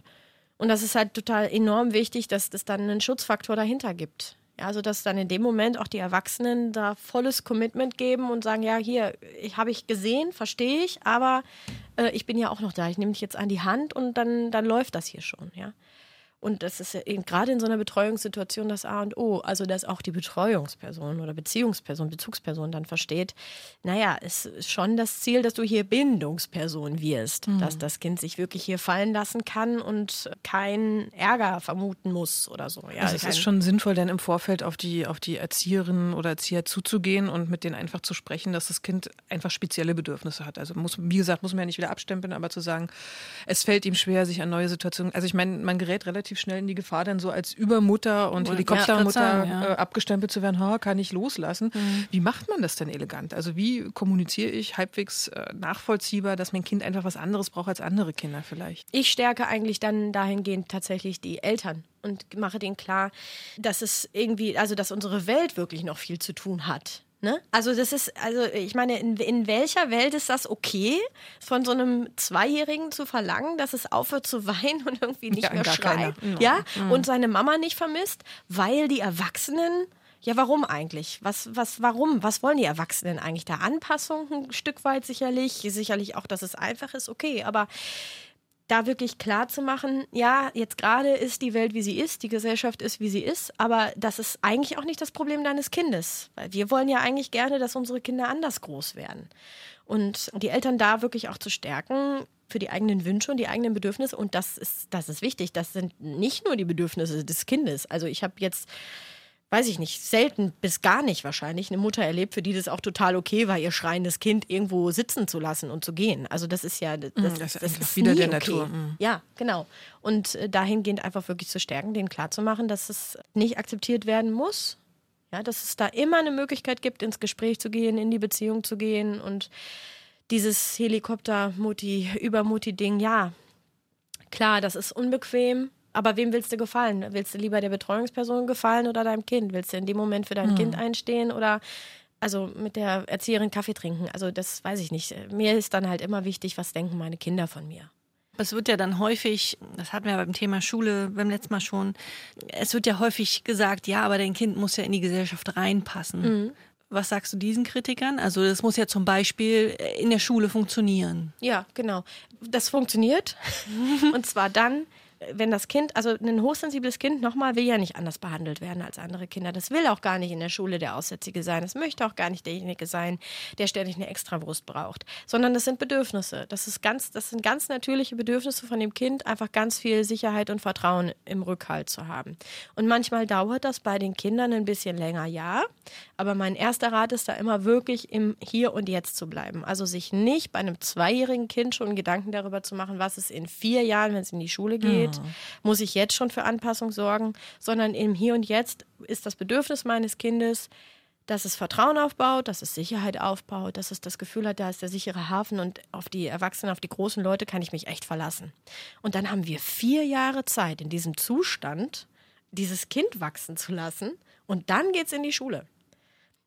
Und 0.58 0.68
das 0.68 0.84
ist 0.84 0.96
halt 0.96 1.14
total 1.14 1.52
enorm 1.52 1.94
wichtig, 1.94 2.28
dass 2.28 2.50
es 2.54 2.66
dann 2.66 2.82
einen 2.82 3.02
Schutzfaktor 3.02 3.56
dahinter 3.56 3.94
gibt. 3.94 4.38
Ja, 4.60 4.68
also 4.68 4.82
dass 4.82 5.02
dann 5.02 5.18
in 5.18 5.28
dem 5.28 5.42
Moment 5.42 5.80
auch 5.80 5.88
die 5.88 5.98
Erwachsenen 5.98 6.72
da 6.72 6.94
volles 6.96 7.44
Commitment 7.44 7.98
geben 7.98 8.30
und 8.30 8.44
sagen, 8.44 8.62
ja, 8.62 8.78
hier, 8.78 9.16
ich 9.42 9.58
habe 9.58 9.72
ich 9.72 9.88
gesehen, 9.88 10.32
verstehe 10.34 10.84
ich, 10.84 11.00
aber 11.04 11.42
äh, 11.96 12.12
ich 12.12 12.26
bin 12.26 12.38
ja 12.38 12.50
auch 12.50 12.60
noch 12.60 12.74
da. 12.74 12.90
Ich 12.90 13.00
nehme 13.00 13.14
dich 13.14 13.22
jetzt 13.22 13.36
an 13.36 13.50
die 13.50 13.62
Hand 13.62 13.96
und 13.96 14.16
dann, 14.16 14.52
dann 14.52 14.66
läuft 14.66 14.94
das 14.94 15.08
hier 15.08 15.22
schon, 15.22 15.52
ja. 15.56 15.74
Und 16.42 16.64
das 16.64 16.80
ist 16.80 16.94
ja 16.94 17.02
eben 17.06 17.24
gerade 17.24 17.52
in 17.52 17.60
so 17.60 17.68
einer 17.68 17.78
Betreuungssituation 17.78 18.68
das 18.68 18.84
A 18.84 19.02
und 19.04 19.16
O. 19.16 19.38
Also, 19.40 19.66
dass 19.66 19.86
auch 19.86 20.02
die 20.02 20.12
Betreuungsperson 20.12 21.22
oder 21.22 21.34
Beziehungsperson, 21.34 22.10
Bezugsperson 22.10 22.72
dann 22.72 22.86
versteht, 22.86 23.36
naja, 23.84 24.18
es 24.22 24.48
ist 24.48 24.70
schon 24.70 24.98
das 24.98 25.22
Ziel, 25.22 25.44
dass 25.44 25.54
du 25.54 25.64
hier 25.64 25.84
Bindungsperson 25.84 27.00
wirst. 27.00 27.48
Dass 27.60 27.78
das 27.78 28.00
Kind 28.00 28.20
sich 28.20 28.38
wirklich 28.38 28.64
hier 28.64 28.80
fallen 28.80 29.14
lassen 29.14 29.46
kann 29.46 29.82
und 29.82 30.30
keinen 30.44 31.14
Ärger 31.14 31.60
vermuten 31.60 32.12
muss 32.12 32.50
oder 32.50 32.70
so. 32.70 32.84
Ja, 32.94 33.04
Also 33.04 33.16
es 33.16 33.24
ist 33.24 33.40
schon 33.40 33.62
sinnvoll, 33.62 33.94
dann 33.94 34.10
im 34.10 34.20
Vorfeld 34.20 34.64
auf 34.64 34.78
die, 34.78 35.06
auf 35.06 35.20
die 35.20 35.38
Erzieherinnen 35.38 36.14
oder 36.14 36.32
Erzieher 36.32 36.66
zuzugehen 36.66 37.30
und 37.30 37.50
mit 37.50 37.64
denen 37.64 37.76
einfach 37.76 38.02
zu 38.02 38.14
sprechen, 38.14 38.52
dass 38.52 38.68
das 38.68 38.82
Kind 38.82 39.12
einfach 39.30 39.52
spezielle 39.52 39.94
Bedürfnisse 39.94 40.46
hat. 40.46 40.58
Also 40.58 40.74
muss, 40.74 40.98
wie 41.00 41.18
gesagt, 41.18 41.44
muss 41.44 41.54
man 41.54 41.60
ja 41.60 41.66
nicht 41.68 41.78
wieder 41.78 41.92
abstempeln, 41.92 42.34
aber 42.34 42.50
zu 42.50 42.62
sagen, 42.62 42.90
es 43.46 43.64
fällt 43.64 43.86
ihm 43.86 43.96
schwer, 43.96 44.26
sich 44.26 44.42
an 44.42 44.50
neue 44.50 44.70
Situationen. 44.70 45.14
Also 45.14 45.28
ich 45.28 45.34
meine, 45.34 45.58
man 45.60 45.78
gerät 45.78 46.06
relativ 46.06 46.31
schnell 46.40 46.60
in 46.60 46.68
die 46.68 46.76
Gefahr, 46.76 47.04
dann 47.04 47.20
so 47.20 47.30
als 47.30 47.54
Übermutter 47.54 48.32
und 48.32 48.50
Helikoptermutter 48.50 49.46
ja. 49.46 49.64
äh, 49.64 49.76
abgestempelt 49.76 50.32
zu 50.32 50.42
werden, 50.42 50.60
ha, 50.60 50.78
kann 50.78 51.00
ich 51.00 51.12
loslassen. 51.12 51.72
Mhm. 51.74 52.08
Wie 52.12 52.20
macht 52.20 52.50
man 52.50 52.62
das 52.62 52.76
denn 52.76 52.90
elegant? 52.90 53.34
Also 53.34 53.56
wie 53.56 53.90
kommuniziere 53.92 54.50
ich 54.50 54.78
halbwegs 54.78 55.28
äh, 55.30 55.54
nachvollziehbar, 55.54 56.36
dass 56.36 56.54
mein 56.54 56.64
Kind 56.64 56.84
einfach 56.84 57.04
was 57.04 57.18
anderes 57.18 57.50
braucht 57.50 57.70
als 57.70 57.82
andere 57.82 58.14
Kinder 58.14 58.44
vielleicht? 58.44 58.88
Ich 58.92 59.12
stärke 59.12 59.48
eigentlich 59.48 59.80
dann 59.80 60.12
dahingehend 60.12 60.70
tatsächlich 60.70 61.22
die 61.22 61.44
Eltern 61.44 61.84
und 62.02 62.38
mache 62.38 62.60
denen 62.60 62.78
klar, 62.78 63.12
dass 63.58 63.82
es 63.82 64.10
irgendwie, 64.14 64.58
also 64.58 64.76
dass 64.76 64.92
unsere 64.92 65.28
Welt 65.28 65.58
wirklich 65.58 65.84
noch 65.84 65.98
viel 65.98 66.20
zu 66.20 66.34
tun 66.34 66.68
hat. 66.68 67.04
Ne? 67.24 67.40
Also 67.52 67.76
das 67.76 67.94
ist, 67.94 68.12
also 68.24 68.44
ich 68.46 68.74
meine, 68.74 69.00
in, 69.00 69.16
in 69.18 69.46
welcher 69.46 69.92
Welt 69.92 70.16
ist 70.16 70.28
das 70.30 70.50
okay, 70.50 70.98
von 71.40 71.64
so 71.64 71.72
einem 71.72 72.10
Zweijährigen 72.16 72.92
zu 72.92 73.06
verlangen, 73.06 73.58
dass 73.60 73.74
es 73.74 73.92
aufhört 73.92 74.26
zu 74.26 74.48
weinen 74.48 74.88
und 74.88 75.02
irgendwie 75.02 75.30
nicht 75.30 75.44
Ja, 75.44 75.54
mehr 75.54 75.64
schreit, 75.64 76.16
keiner. 76.20 76.42
ja, 76.42 76.60
und 76.90 77.06
seine 77.06 77.28
Mama 77.28 77.60
nicht 77.60 77.78
vermisst, 77.78 78.24
weil 78.50 78.88
die 78.88 79.00
Erwachsenen 79.00 79.86
ja, 80.24 80.38
warum 80.38 80.64
eigentlich? 80.66 81.18
Was, 81.24 81.50
was, 81.56 81.82
warum? 81.82 82.22
Was 82.22 82.44
wollen 82.44 82.58
die 82.58 82.64
Erwachsenen 82.64 83.18
eigentlich 83.18 83.46
da? 83.46 83.56
Anpassung 83.56 84.32
ein 84.32 84.52
Stück 84.54 84.84
weit 84.84 85.04
sicherlich, 85.04 85.54
sicherlich 85.68 86.16
auch, 86.16 86.28
dass 86.28 86.44
es 86.44 86.54
einfach 86.54 86.94
ist, 86.94 87.10
okay, 87.10 87.44
aber 87.44 87.68
da 88.68 88.86
wirklich 88.86 89.18
klar 89.18 89.48
zu 89.48 89.62
machen, 89.62 90.06
ja, 90.12 90.50
jetzt 90.54 90.78
gerade 90.78 91.10
ist 91.10 91.42
die 91.42 91.54
Welt, 91.54 91.74
wie 91.74 91.82
sie 91.82 92.00
ist, 92.00 92.24
die 92.24 92.30
Gesellschaft 92.30 92.82
ist, 92.82 93.00
wie 93.00 93.10
sie 93.10 93.24
ist, 93.24 93.54
aber 93.60 93.92
das 93.98 94.20
ist 94.20 94.40
eigentlich 94.42 94.78
auch 94.78 94.86
nicht 94.86 95.02
das 95.02 95.12
Problem 95.12 95.44
deines 95.44 95.72
Kindes. 95.72 96.30
Weil 96.36 96.54
wir 96.54 96.72
wollen 96.72 96.88
ja 96.88 97.00
eigentlich 97.00 97.32
gerne, 97.32 97.60
dass 97.60 97.76
unsere 97.76 98.00
Kinder 98.00 98.30
anders 98.30 98.62
groß 98.62 98.96
werden. 98.96 99.30
Und 99.86 100.32
die 100.36 100.48
Eltern 100.48 100.78
da 100.78 101.02
wirklich 101.02 101.28
auch 101.28 101.38
zu 101.38 101.50
stärken 101.50 102.26
für 102.48 102.60
die 102.60 102.70
eigenen 102.70 103.04
Wünsche 103.04 103.32
und 103.32 103.38
die 103.38 103.48
eigenen 103.48 103.74
Bedürfnisse. 103.74 104.16
Und 104.16 104.36
das 104.36 104.58
ist, 104.58 104.88
das 104.92 105.10
ist 105.10 105.22
wichtig. 105.22 105.52
Das 105.54 105.74
sind 105.74 106.00
nicht 106.00 106.46
nur 106.46 106.56
die 106.56 106.66
Bedürfnisse 106.66 107.26
des 107.26 107.46
Kindes. 107.46 107.86
Also 107.88 108.08
ich 108.08 108.24
habe 108.24 108.36
jetzt 108.38 108.70
weiß 109.52 109.68
ich 109.68 109.78
nicht, 109.80 110.02
selten 110.02 110.54
bis 110.62 110.82
gar 110.82 111.04
nicht 111.04 111.26
wahrscheinlich 111.26 111.70
eine 111.70 111.78
Mutter 111.78 112.04
erlebt, 112.04 112.34
für 112.34 112.42
die 112.42 112.54
das 112.54 112.70
auch 112.70 112.80
total 112.80 113.18
okay 113.18 113.50
war, 113.50 113.60
ihr 113.60 113.72
schreiendes 113.72 114.20
Kind 114.20 114.50
irgendwo 114.50 114.92
sitzen 114.92 115.28
zu 115.28 115.42
lassen 115.42 115.70
und 115.70 115.84
zu 115.84 115.92
gehen. 115.92 116.26
Also 116.28 116.48
das 116.48 116.64
ist 116.64 116.80
ja 116.80 116.96
das, 116.96 117.12
das 117.14 117.56
ist 117.56 117.62
einfach 117.62 117.98
wieder 117.98 118.14
nie 118.14 118.18
der 118.18 118.28
okay. 118.28 118.38
Natur. 118.38 118.68
Mm. 118.68 118.96
Ja, 119.00 119.22
genau. 119.36 119.68
Und 120.02 120.36
äh, 120.36 120.48
dahingehend 120.48 121.04
einfach 121.04 121.28
wirklich 121.28 121.50
zu 121.50 121.60
stärken, 121.60 121.94
denen 121.94 122.08
klarzumachen, 122.08 122.70
dass 122.70 122.88
es 122.90 123.18
nicht 123.34 123.58
akzeptiert 123.58 124.06
werden 124.06 124.32
muss. 124.32 124.78
Ja, 125.34 125.44
dass 125.44 125.64
es 125.64 125.76
da 125.76 125.88
immer 125.88 126.20
eine 126.20 126.32
Möglichkeit 126.32 126.82
gibt, 126.82 127.04
ins 127.04 127.20
Gespräch 127.20 127.60
zu 127.60 127.70
gehen, 127.70 127.98
in 127.98 128.10
die 128.10 128.20
Beziehung 128.20 128.64
zu 128.66 128.78
gehen 128.78 129.20
und 129.22 129.50
dieses 130.30 130.78
Helikopter-Mutti-Übermutti-Ding, 130.80 133.00
ja, 133.00 133.32
klar, 134.30 134.60
das 134.62 134.76
ist 134.76 134.92
unbequem, 134.92 135.72
aber 135.94 136.18
wem 136.18 136.34
willst 136.34 136.52
du 136.52 136.58
gefallen? 136.58 137.06
Willst 137.12 137.34
du 137.34 137.38
lieber 137.38 137.62
der 137.62 137.70
Betreuungsperson 137.70 138.48
gefallen 138.48 138.88
oder 138.88 139.04
deinem 139.04 139.26
Kind? 139.26 139.54
Willst 139.54 139.74
du 139.74 139.78
in 139.78 139.86
dem 139.86 139.98
Moment 139.98 140.28
für 140.28 140.36
dein 140.36 140.56
Kind 140.56 140.78
einstehen 140.78 141.32
oder 141.32 141.60
also 142.20 142.52
mit 142.56 142.76
der 142.76 143.04
Erzieherin 143.08 143.52
Kaffee 143.52 143.74
trinken? 143.74 144.08
Also 144.14 144.32
das 144.32 144.64
weiß 144.64 144.80
ich 144.80 144.92
nicht. 144.92 145.16
Mir 145.32 145.58
ist 145.58 145.74
dann 145.74 145.90
halt 145.90 146.02
immer 146.02 146.24
wichtig, 146.24 146.58
was 146.58 146.72
denken 146.72 146.98
meine 146.98 147.18
Kinder 147.18 147.48
von 147.48 147.68
mir. 147.68 147.90
Es 148.38 148.54
wird 148.54 148.68
ja 148.70 148.78
dann 148.78 148.98
häufig, 148.98 149.58
das 149.76 149.92
hatten 149.92 150.06
wir 150.06 150.16
beim 150.16 150.34
Thema 150.34 150.62
Schule 150.62 151.10
beim 151.10 151.30
letzten 151.30 151.54
Mal 151.54 151.60
schon, 151.60 151.94
es 152.48 152.74
wird 152.74 152.88
ja 152.88 152.98
häufig 153.00 153.44
gesagt, 153.44 153.88
ja, 153.88 154.04
aber 154.04 154.18
dein 154.18 154.34
Kind 154.34 154.58
muss 154.58 154.78
ja 154.78 154.84
in 154.84 154.94
die 154.94 155.02
Gesellschaft 155.02 155.58
reinpassen. 155.58 156.54
Was 156.90 157.10
sagst 157.10 157.34
du 157.34 157.38
diesen 157.38 157.64
Kritikern? 157.64 158.20
Also 158.20 158.44
das 158.44 158.64
muss 158.64 158.78
ja 158.78 158.88
zum 158.88 159.06
Beispiel 159.06 159.76
in 160.00 160.10
der 160.10 160.20
Schule 160.20 160.50
funktionieren. 160.50 161.34
Ja, 161.40 161.66
genau. 161.74 162.04
Das 162.42 162.70
funktioniert. 162.70 163.38
Und 164.14 164.26
zwar 164.26 164.50
dann, 164.50 164.86
wenn 165.34 165.52
das 165.52 165.68
Kind, 165.68 165.96
also 165.96 166.10
ein 166.10 166.42
hochsensibles 166.42 166.98
Kind, 166.98 167.22
nochmal, 167.22 167.56
will 167.56 167.64
ja 167.64 167.78
nicht 167.78 167.96
anders 167.96 168.18
behandelt 168.18 168.60
werden 168.60 168.82
als 168.82 168.98
andere 168.98 169.28
Kinder. 169.28 169.52
Das 169.52 169.70
will 169.70 169.86
auch 169.88 170.02
gar 170.02 170.18
nicht 170.18 170.32
in 170.32 170.40
der 170.40 170.50
Schule 170.50 170.80
der 170.80 170.96
Aussätzige 170.96 171.44
sein. 171.44 171.62
Das 171.62 171.76
möchte 171.76 172.06
auch 172.06 172.16
gar 172.16 172.30
nicht 172.30 172.46
derjenige 172.46 172.88
sein, 172.88 173.20
der 173.58 173.68
ständig 173.68 173.98
eine 173.98 174.08
Extrabrust 174.08 174.66
braucht. 174.66 175.06
Sondern 175.28 175.54
das 175.54 175.66
sind 175.66 175.78
Bedürfnisse. 175.78 176.46
Das, 176.50 176.68
ist 176.68 176.82
ganz, 176.82 177.12
das 177.12 177.30
sind 177.30 177.44
ganz 177.44 177.70
natürliche 177.70 178.16
Bedürfnisse 178.16 178.66
von 178.66 178.80
dem 178.80 178.94
Kind, 178.94 179.28
einfach 179.28 179.52
ganz 179.52 179.78
viel 179.78 180.04
Sicherheit 180.04 180.50
und 180.50 180.60
Vertrauen 180.60 181.12
im 181.26 181.44
Rückhalt 181.44 181.90
zu 181.90 182.08
haben. 182.08 182.38
Und 182.76 182.88
manchmal 182.88 183.28
dauert 183.28 183.64
das 183.64 183.80
bei 183.80 184.00
den 184.00 184.16
Kindern 184.16 184.54
ein 184.54 184.66
bisschen 184.66 184.98
länger, 184.98 185.26
ja. 185.26 185.64
Aber 186.18 186.34
mein 186.34 186.56
erster 186.56 186.92
Rat 186.92 187.12
ist 187.12 187.28
da 187.28 187.34
immer 187.34 187.64
wirklich 187.64 188.12
im 188.12 188.38
Hier 188.42 188.74
und 188.74 188.90
Jetzt 188.90 189.18
zu 189.18 189.28
bleiben. 189.28 189.64
Also 189.64 189.86
sich 189.86 190.14
nicht 190.14 190.52
bei 190.52 190.60
einem 190.60 190.80
zweijährigen 190.82 191.48
Kind 191.48 191.76
schon 191.76 191.96
Gedanken 191.96 192.32
darüber 192.32 192.64
zu 192.64 192.76
machen, 192.76 192.98
was 192.98 193.18
es 193.18 193.30
in 193.30 193.48
vier 193.48 193.84
Jahren, 193.84 194.14
wenn 194.14 194.22
es 194.22 194.32
in 194.32 194.40
die 194.40 194.50
Schule 194.50 194.80
geht, 194.80 195.11
muss 195.64 195.80
ich 195.80 195.96
jetzt 195.96 196.14
schon 196.14 196.30
für 196.30 196.44
Anpassung 196.44 196.92
sorgen, 196.92 197.34
sondern 197.60 197.94
im 197.94 198.14
Hier 198.14 198.34
und 198.34 198.48
Jetzt 198.48 198.86
ist 199.08 199.26
das 199.26 199.36
Bedürfnis 199.36 199.86
meines 199.86 200.18
Kindes, 200.18 200.70
dass 201.26 201.46
es 201.46 201.56
Vertrauen 201.56 201.98
aufbaut, 201.98 202.48
dass 202.48 202.62
es 202.62 202.76
Sicherheit 202.76 203.20
aufbaut, 203.20 203.78
dass 203.78 203.92
es 203.92 204.02
das 204.02 204.18
Gefühl 204.18 204.48
hat, 204.48 204.60
da 204.60 204.70
ist 204.70 204.82
der 204.82 204.90
sichere 204.90 205.30
Hafen 205.30 205.60
und 205.60 205.82
auf 205.92 206.10
die 206.10 206.28
Erwachsenen, 206.28 206.72
auf 206.72 206.80
die 206.80 206.90
großen 206.90 207.24
Leute 207.24 207.46
kann 207.46 207.62
ich 207.62 207.72
mich 207.72 207.88
echt 207.88 208.06
verlassen. 208.06 208.52
Und 209.02 209.16
dann 209.16 209.32
haben 209.32 209.46
wir 209.46 209.60
vier 209.60 210.04
Jahre 210.06 210.46
Zeit 210.46 210.82
in 210.82 210.90
diesem 210.90 211.16
Zustand, 211.18 212.08
dieses 212.52 212.90
Kind 212.90 213.20
wachsen 213.20 213.56
zu 213.56 213.72
lassen 213.72 214.12
und 214.46 214.70
dann 214.70 214.92
geht's 214.92 215.14
in 215.14 215.24
die 215.24 215.32
Schule. 215.32 215.66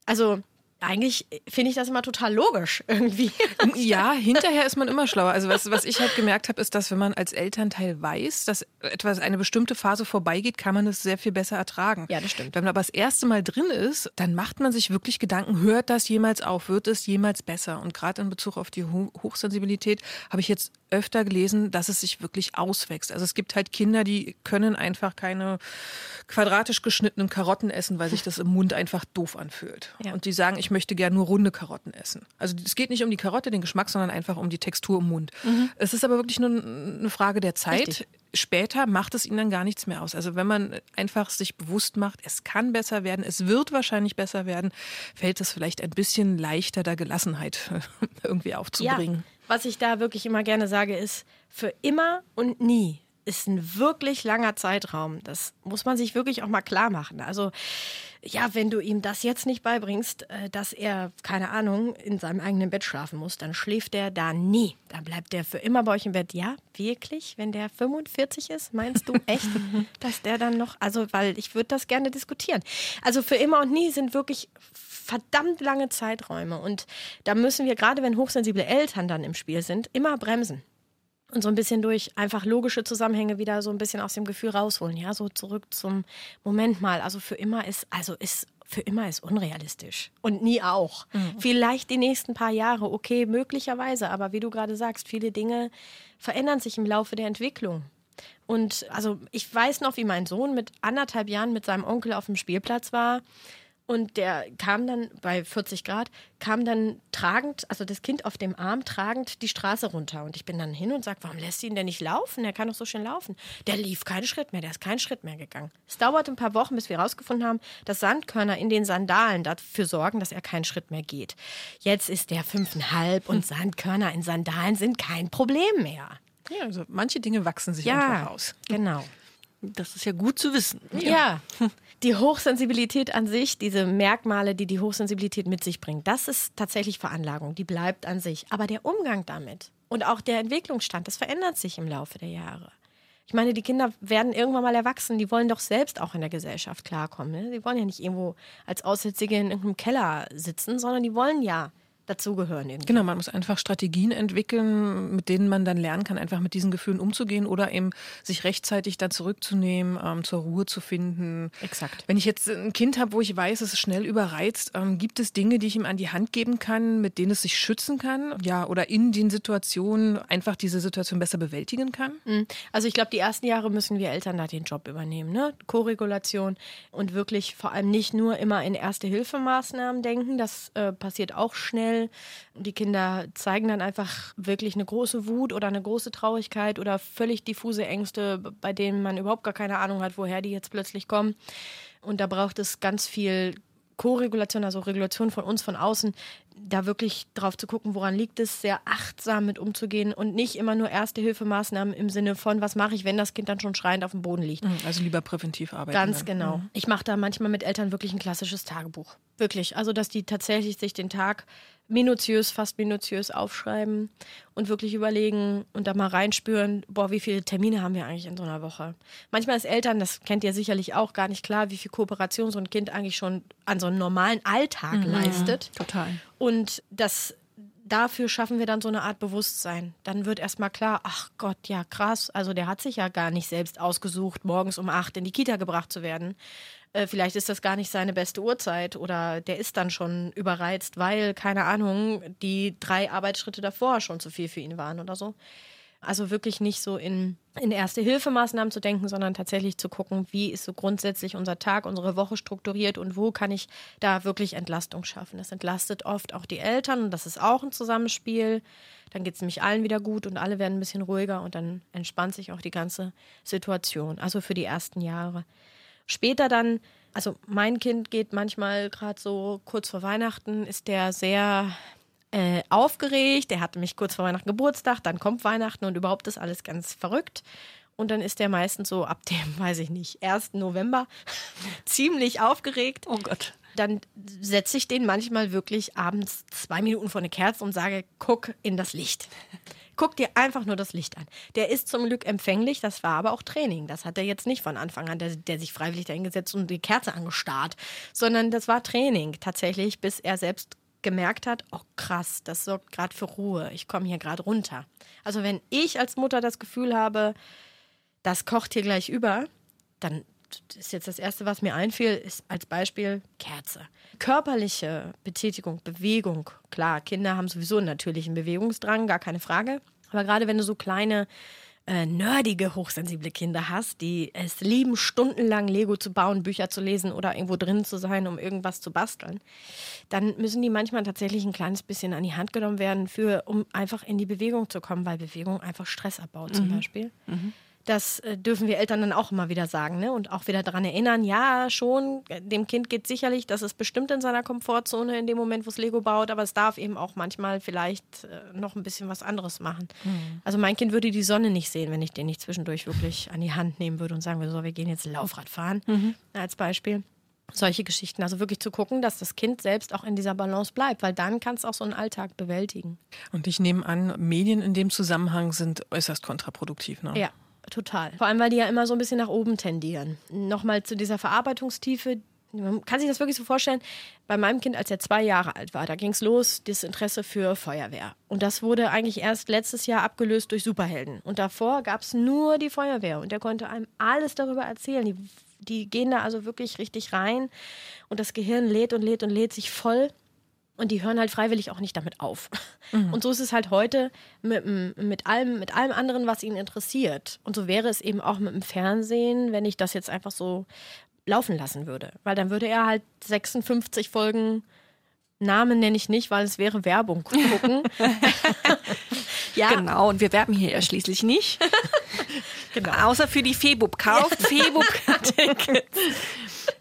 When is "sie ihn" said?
111.60-111.74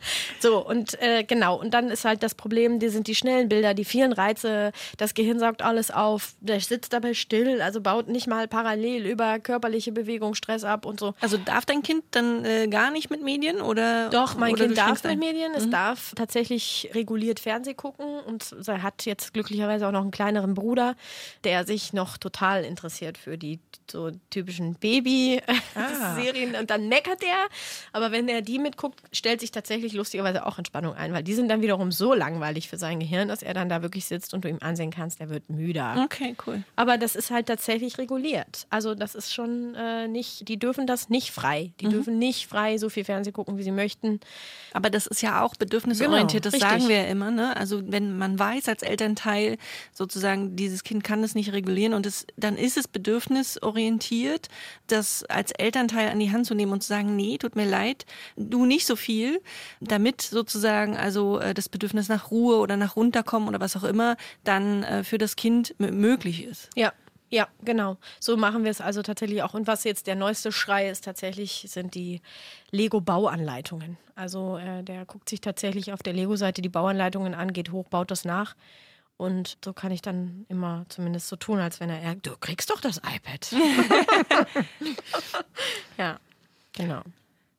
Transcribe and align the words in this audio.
So, 0.40 0.66
und 0.66 1.02
äh, 1.02 1.24
genau, 1.24 1.58
und 1.60 1.74
dann 1.74 1.90
ist 1.90 2.04
halt 2.04 2.22
das 2.22 2.36
Problem, 2.36 2.80
die 2.80 2.90
sind 2.90 3.08
die 3.08 3.16
schnellen 3.16 3.48
Bilder, 3.48 3.74
die 3.74 3.86
vielen 3.86 4.12
Reize, 4.12 4.72
das 4.98 5.14
Gehirn 5.14 5.40
saugt 5.40 5.62
alles 5.62 5.90
auf, 5.90 6.34
der 6.42 6.60
sitzt 6.60 6.92
dabei 6.92 7.14
still, 7.14 7.62
also 7.62 7.80
baut 7.80 8.10
nicht 8.10 8.28
mal 8.28 8.48
parallel 8.48 9.06
über 9.06 9.40
körperliche 9.40 9.92
Bewegung 9.92 10.36
Stress 10.36 10.64
ab 10.64 10.86
und 10.86 11.00
so. 11.00 11.14
Also 11.22 11.38
darf 11.38 11.66
dein 11.66 11.82
Kind 11.82 12.04
dann 12.12 12.44
äh, 12.44 12.68
gar 12.68 12.92
nicht 12.92 13.10
mit 13.10 13.24
Medien 13.24 13.62
oder? 13.62 14.10
Doch, 14.10 14.36
mein 14.36 14.54
oder 14.54 14.66
Kind 14.66 14.78
darf 14.78 15.04
mit 15.04 15.20
Medien, 15.20 15.54
es 15.56 15.68
mhm. 15.68 15.72
darf 15.72 16.14
tatsächlich 16.16 16.90
reguliert 16.94 17.40
Fernseh 17.40 17.74
gucken 17.74 18.20
und 18.26 18.54
hat 18.68 19.06
jetzt 19.06 19.34
glücklicherweise 19.34 19.88
auch 19.88 19.92
noch 19.92 20.02
einen 20.02 20.12
kleineren 20.12 20.54
Bruder, 20.54 20.96
der 21.44 21.66
sich 21.66 21.94
noch 21.94 22.18
total 22.18 22.64
interessiert 22.64 23.18
für 23.18 23.38
die 23.38 23.60
so 23.90 24.12
typischen 24.30 24.76
Baby-Serien 24.76 26.56
ah. 26.56 26.60
und 26.60 26.70
dann 26.70 26.88
meckert 26.90 27.24
er, 27.24 27.48
aber 27.92 28.12
wenn 28.12 28.28
er 28.28 28.42
die 28.42 28.60
mitguckt, 28.60 29.02
stellt 29.12 29.40
sich 29.40 29.52
tatsächlich 29.52 29.93
lustigerweise 29.94 30.46
auch 30.46 30.58
Entspannung 30.58 30.94
ein, 30.94 31.14
weil 31.14 31.24
die 31.24 31.34
sind 31.34 31.50
dann 31.50 31.62
wiederum 31.62 31.92
so 31.92 32.14
langweilig 32.14 32.70
für 32.70 32.78
sein 32.78 33.00
Gehirn, 33.00 33.28
dass 33.28 33.44
er 33.44 33.54
dann 33.54 33.70
da 33.70 33.82
wirklich 33.82 34.06
sitzt 34.06 34.34
und 34.34 34.44
du 34.44 34.50
ihm 34.50 34.60
ansehen 34.62 34.92
kannst, 34.92 35.20
der 35.20 35.30
wird 35.30 35.50
müder. 35.50 36.04
Okay, 36.04 36.36
cool. 36.48 36.64
Aber 36.76 36.98
das 36.98 37.16
ist 37.16 37.32
halt 37.32 37.48
tatsächlich 37.48 37.98
reguliert. 37.98 38.68
Also 38.70 38.96
das 38.96 39.16
ist 39.16 39.34
schon 39.34 39.76
äh, 39.76 40.08
nicht, 40.08 40.48
die 40.48 40.58
dürfen 40.58 40.88
das 40.88 41.10
nicht 41.10 41.32
frei. 41.32 41.74
Die 41.80 41.88
mhm. 41.88 41.92
dürfen 41.92 42.20
nicht 42.20 42.48
frei 42.48 42.78
so 42.78 42.90
viel 42.90 43.04
Fernsehen 43.04 43.34
gucken, 43.34 43.58
wie 43.58 43.64
sie 43.64 43.72
möchten. 43.72 44.20
Aber 44.74 44.90
das 44.90 45.08
ist 45.08 45.22
ja 45.22 45.42
auch 45.42 45.56
bedürfnisorientiert, 45.56 46.44
genau, 46.44 46.58
das 46.58 46.70
sagen 46.70 46.88
wir 46.88 46.98
ja 46.98 47.06
immer. 47.06 47.32
Ne? 47.32 47.56
Also 47.56 47.82
wenn 47.86 48.18
man 48.18 48.38
weiß 48.38 48.68
als 48.70 48.84
Elternteil 48.84 49.58
sozusagen, 49.92 50.56
dieses 50.56 50.84
Kind 50.84 51.04
kann 51.04 51.24
es 51.24 51.36
nicht 51.36 51.54
regulieren 51.54 51.94
und 51.94 52.06
es, 52.06 52.26
dann 52.38 52.58
ist 52.58 52.78
es 52.78 52.88
bedürfnisorientiert, 52.88 54.48
das 54.88 55.24
als 55.26 55.52
Elternteil 55.52 56.10
an 56.10 56.20
die 56.20 56.32
Hand 56.32 56.46
zu 56.46 56.56
nehmen 56.56 56.72
und 56.72 56.82
zu 56.82 56.90
sagen, 56.90 57.16
nee, 57.16 57.38
tut 57.38 57.56
mir 57.56 57.70
leid, 57.70 58.06
du 58.36 58.66
nicht 58.66 58.86
so 58.86 58.96
viel, 58.96 59.42
damit 59.84 60.22
sozusagen 60.22 60.98
also 60.98 61.40
äh, 61.40 61.54
das 61.54 61.70
Bedürfnis 61.70 62.10
nach 62.10 62.32
Ruhe 62.32 62.58
oder 62.58 62.78
nach 62.78 62.96
runterkommen 62.96 63.48
oder 63.50 63.60
was 63.60 63.76
auch 63.76 63.84
immer 63.84 64.18
dann 64.44 64.84
äh, 64.84 65.04
für 65.04 65.18
das 65.18 65.36
Kind 65.36 65.76
möglich 65.80 66.44
ist. 66.46 66.70
Ja, 66.76 66.94
ja, 67.34 67.48
genau. 67.64 67.98
So 68.20 68.38
machen 68.38 68.64
wir 68.64 68.70
es 68.70 68.80
also 68.80 69.02
tatsächlich 69.02 69.42
auch. 69.42 69.56
Und 69.56 69.66
was 69.66 69.84
jetzt 69.86 70.06
der 70.06 70.14
neueste 70.14 70.52
Schrei 70.52 70.88
ist 70.88 71.04
tatsächlich, 71.04 71.66
sind 71.68 71.96
die 71.96 72.22
Lego-Bauanleitungen. 72.70 73.98
Also 74.14 74.58
äh, 74.58 74.84
der 74.84 75.06
guckt 75.06 75.30
sich 75.30 75.42
tatsächlich 75.42 75.94
auf 75.94 76.04
der 76.04 76.14
Lego-Seite 76.14 76.62
die 76.62 76.70
Bauanleitungen 76.70 77.34
an, 77.34 77.52
geht 77.52 77.72
hoch, 77.72 77.88
baut 77.90 78.12
das 78.12 78.24
nach. 78.24 78.56
Und 79.18 79.58
so 79.66 79.74
kann 79.74 79.92
ich 79.92 80.04
dann 80.04 80.46
immer 80.48 80.86
zumindest 80.90 81.28
so 81.28 81.36
tun, 81.36 81.60
als 81.60 81.80
wenn 81.80 81.90
er, 81.90 82.14
du 82.14 82.38
kriegst 82.40 82.70
doch 82.70 82.82
das 82.82 82.98
iPad. 82.98 83.52
ja, 85.98 86.20
genau. 86.74 87.02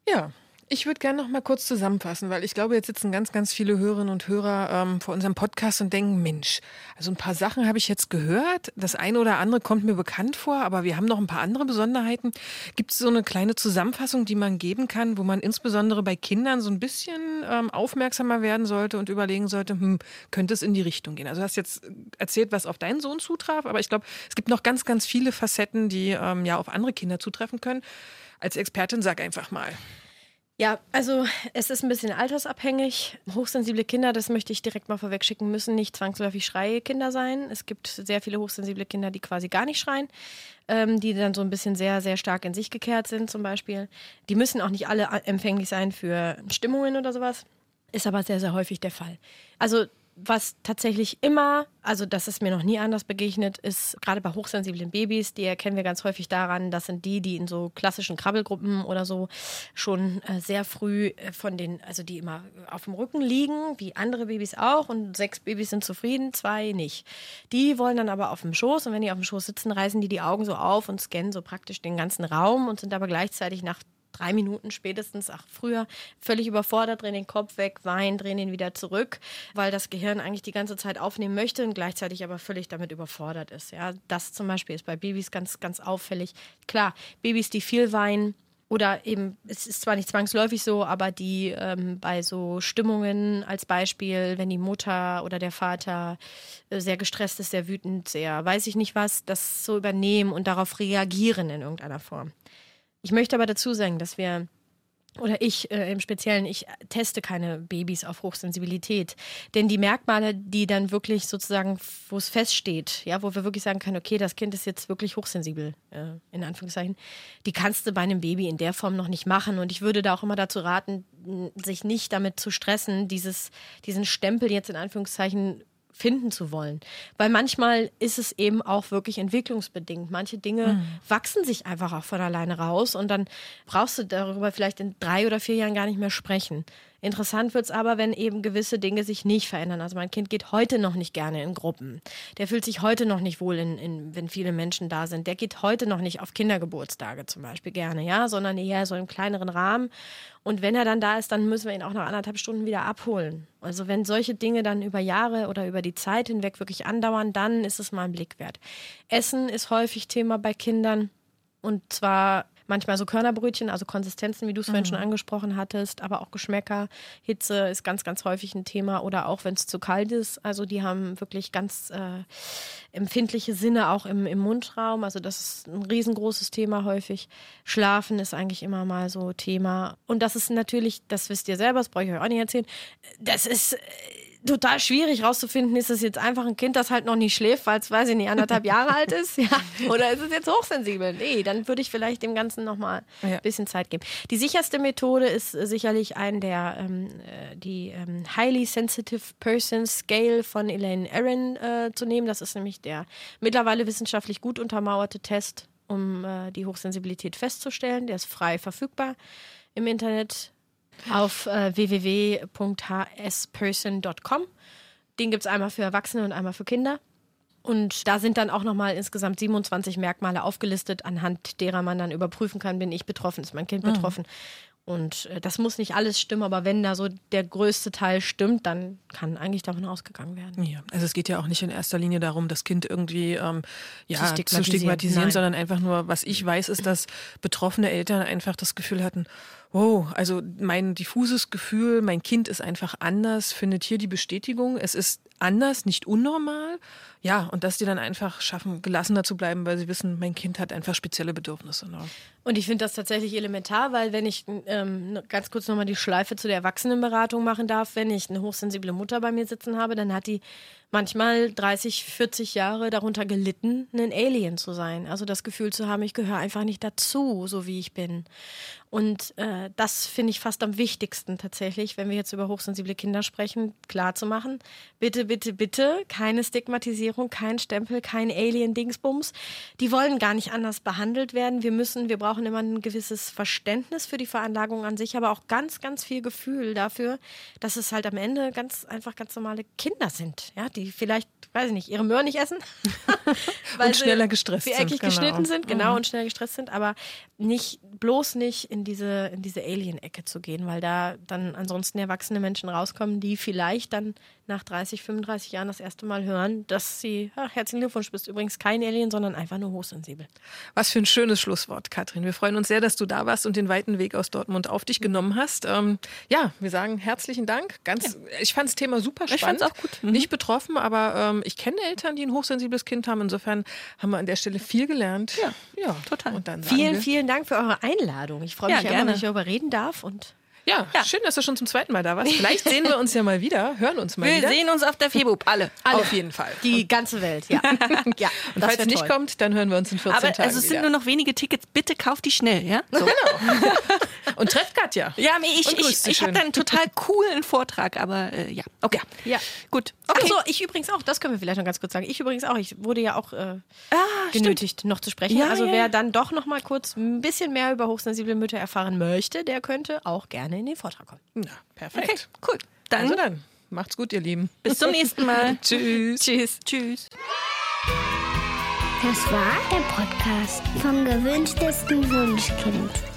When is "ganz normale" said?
289.17-289.65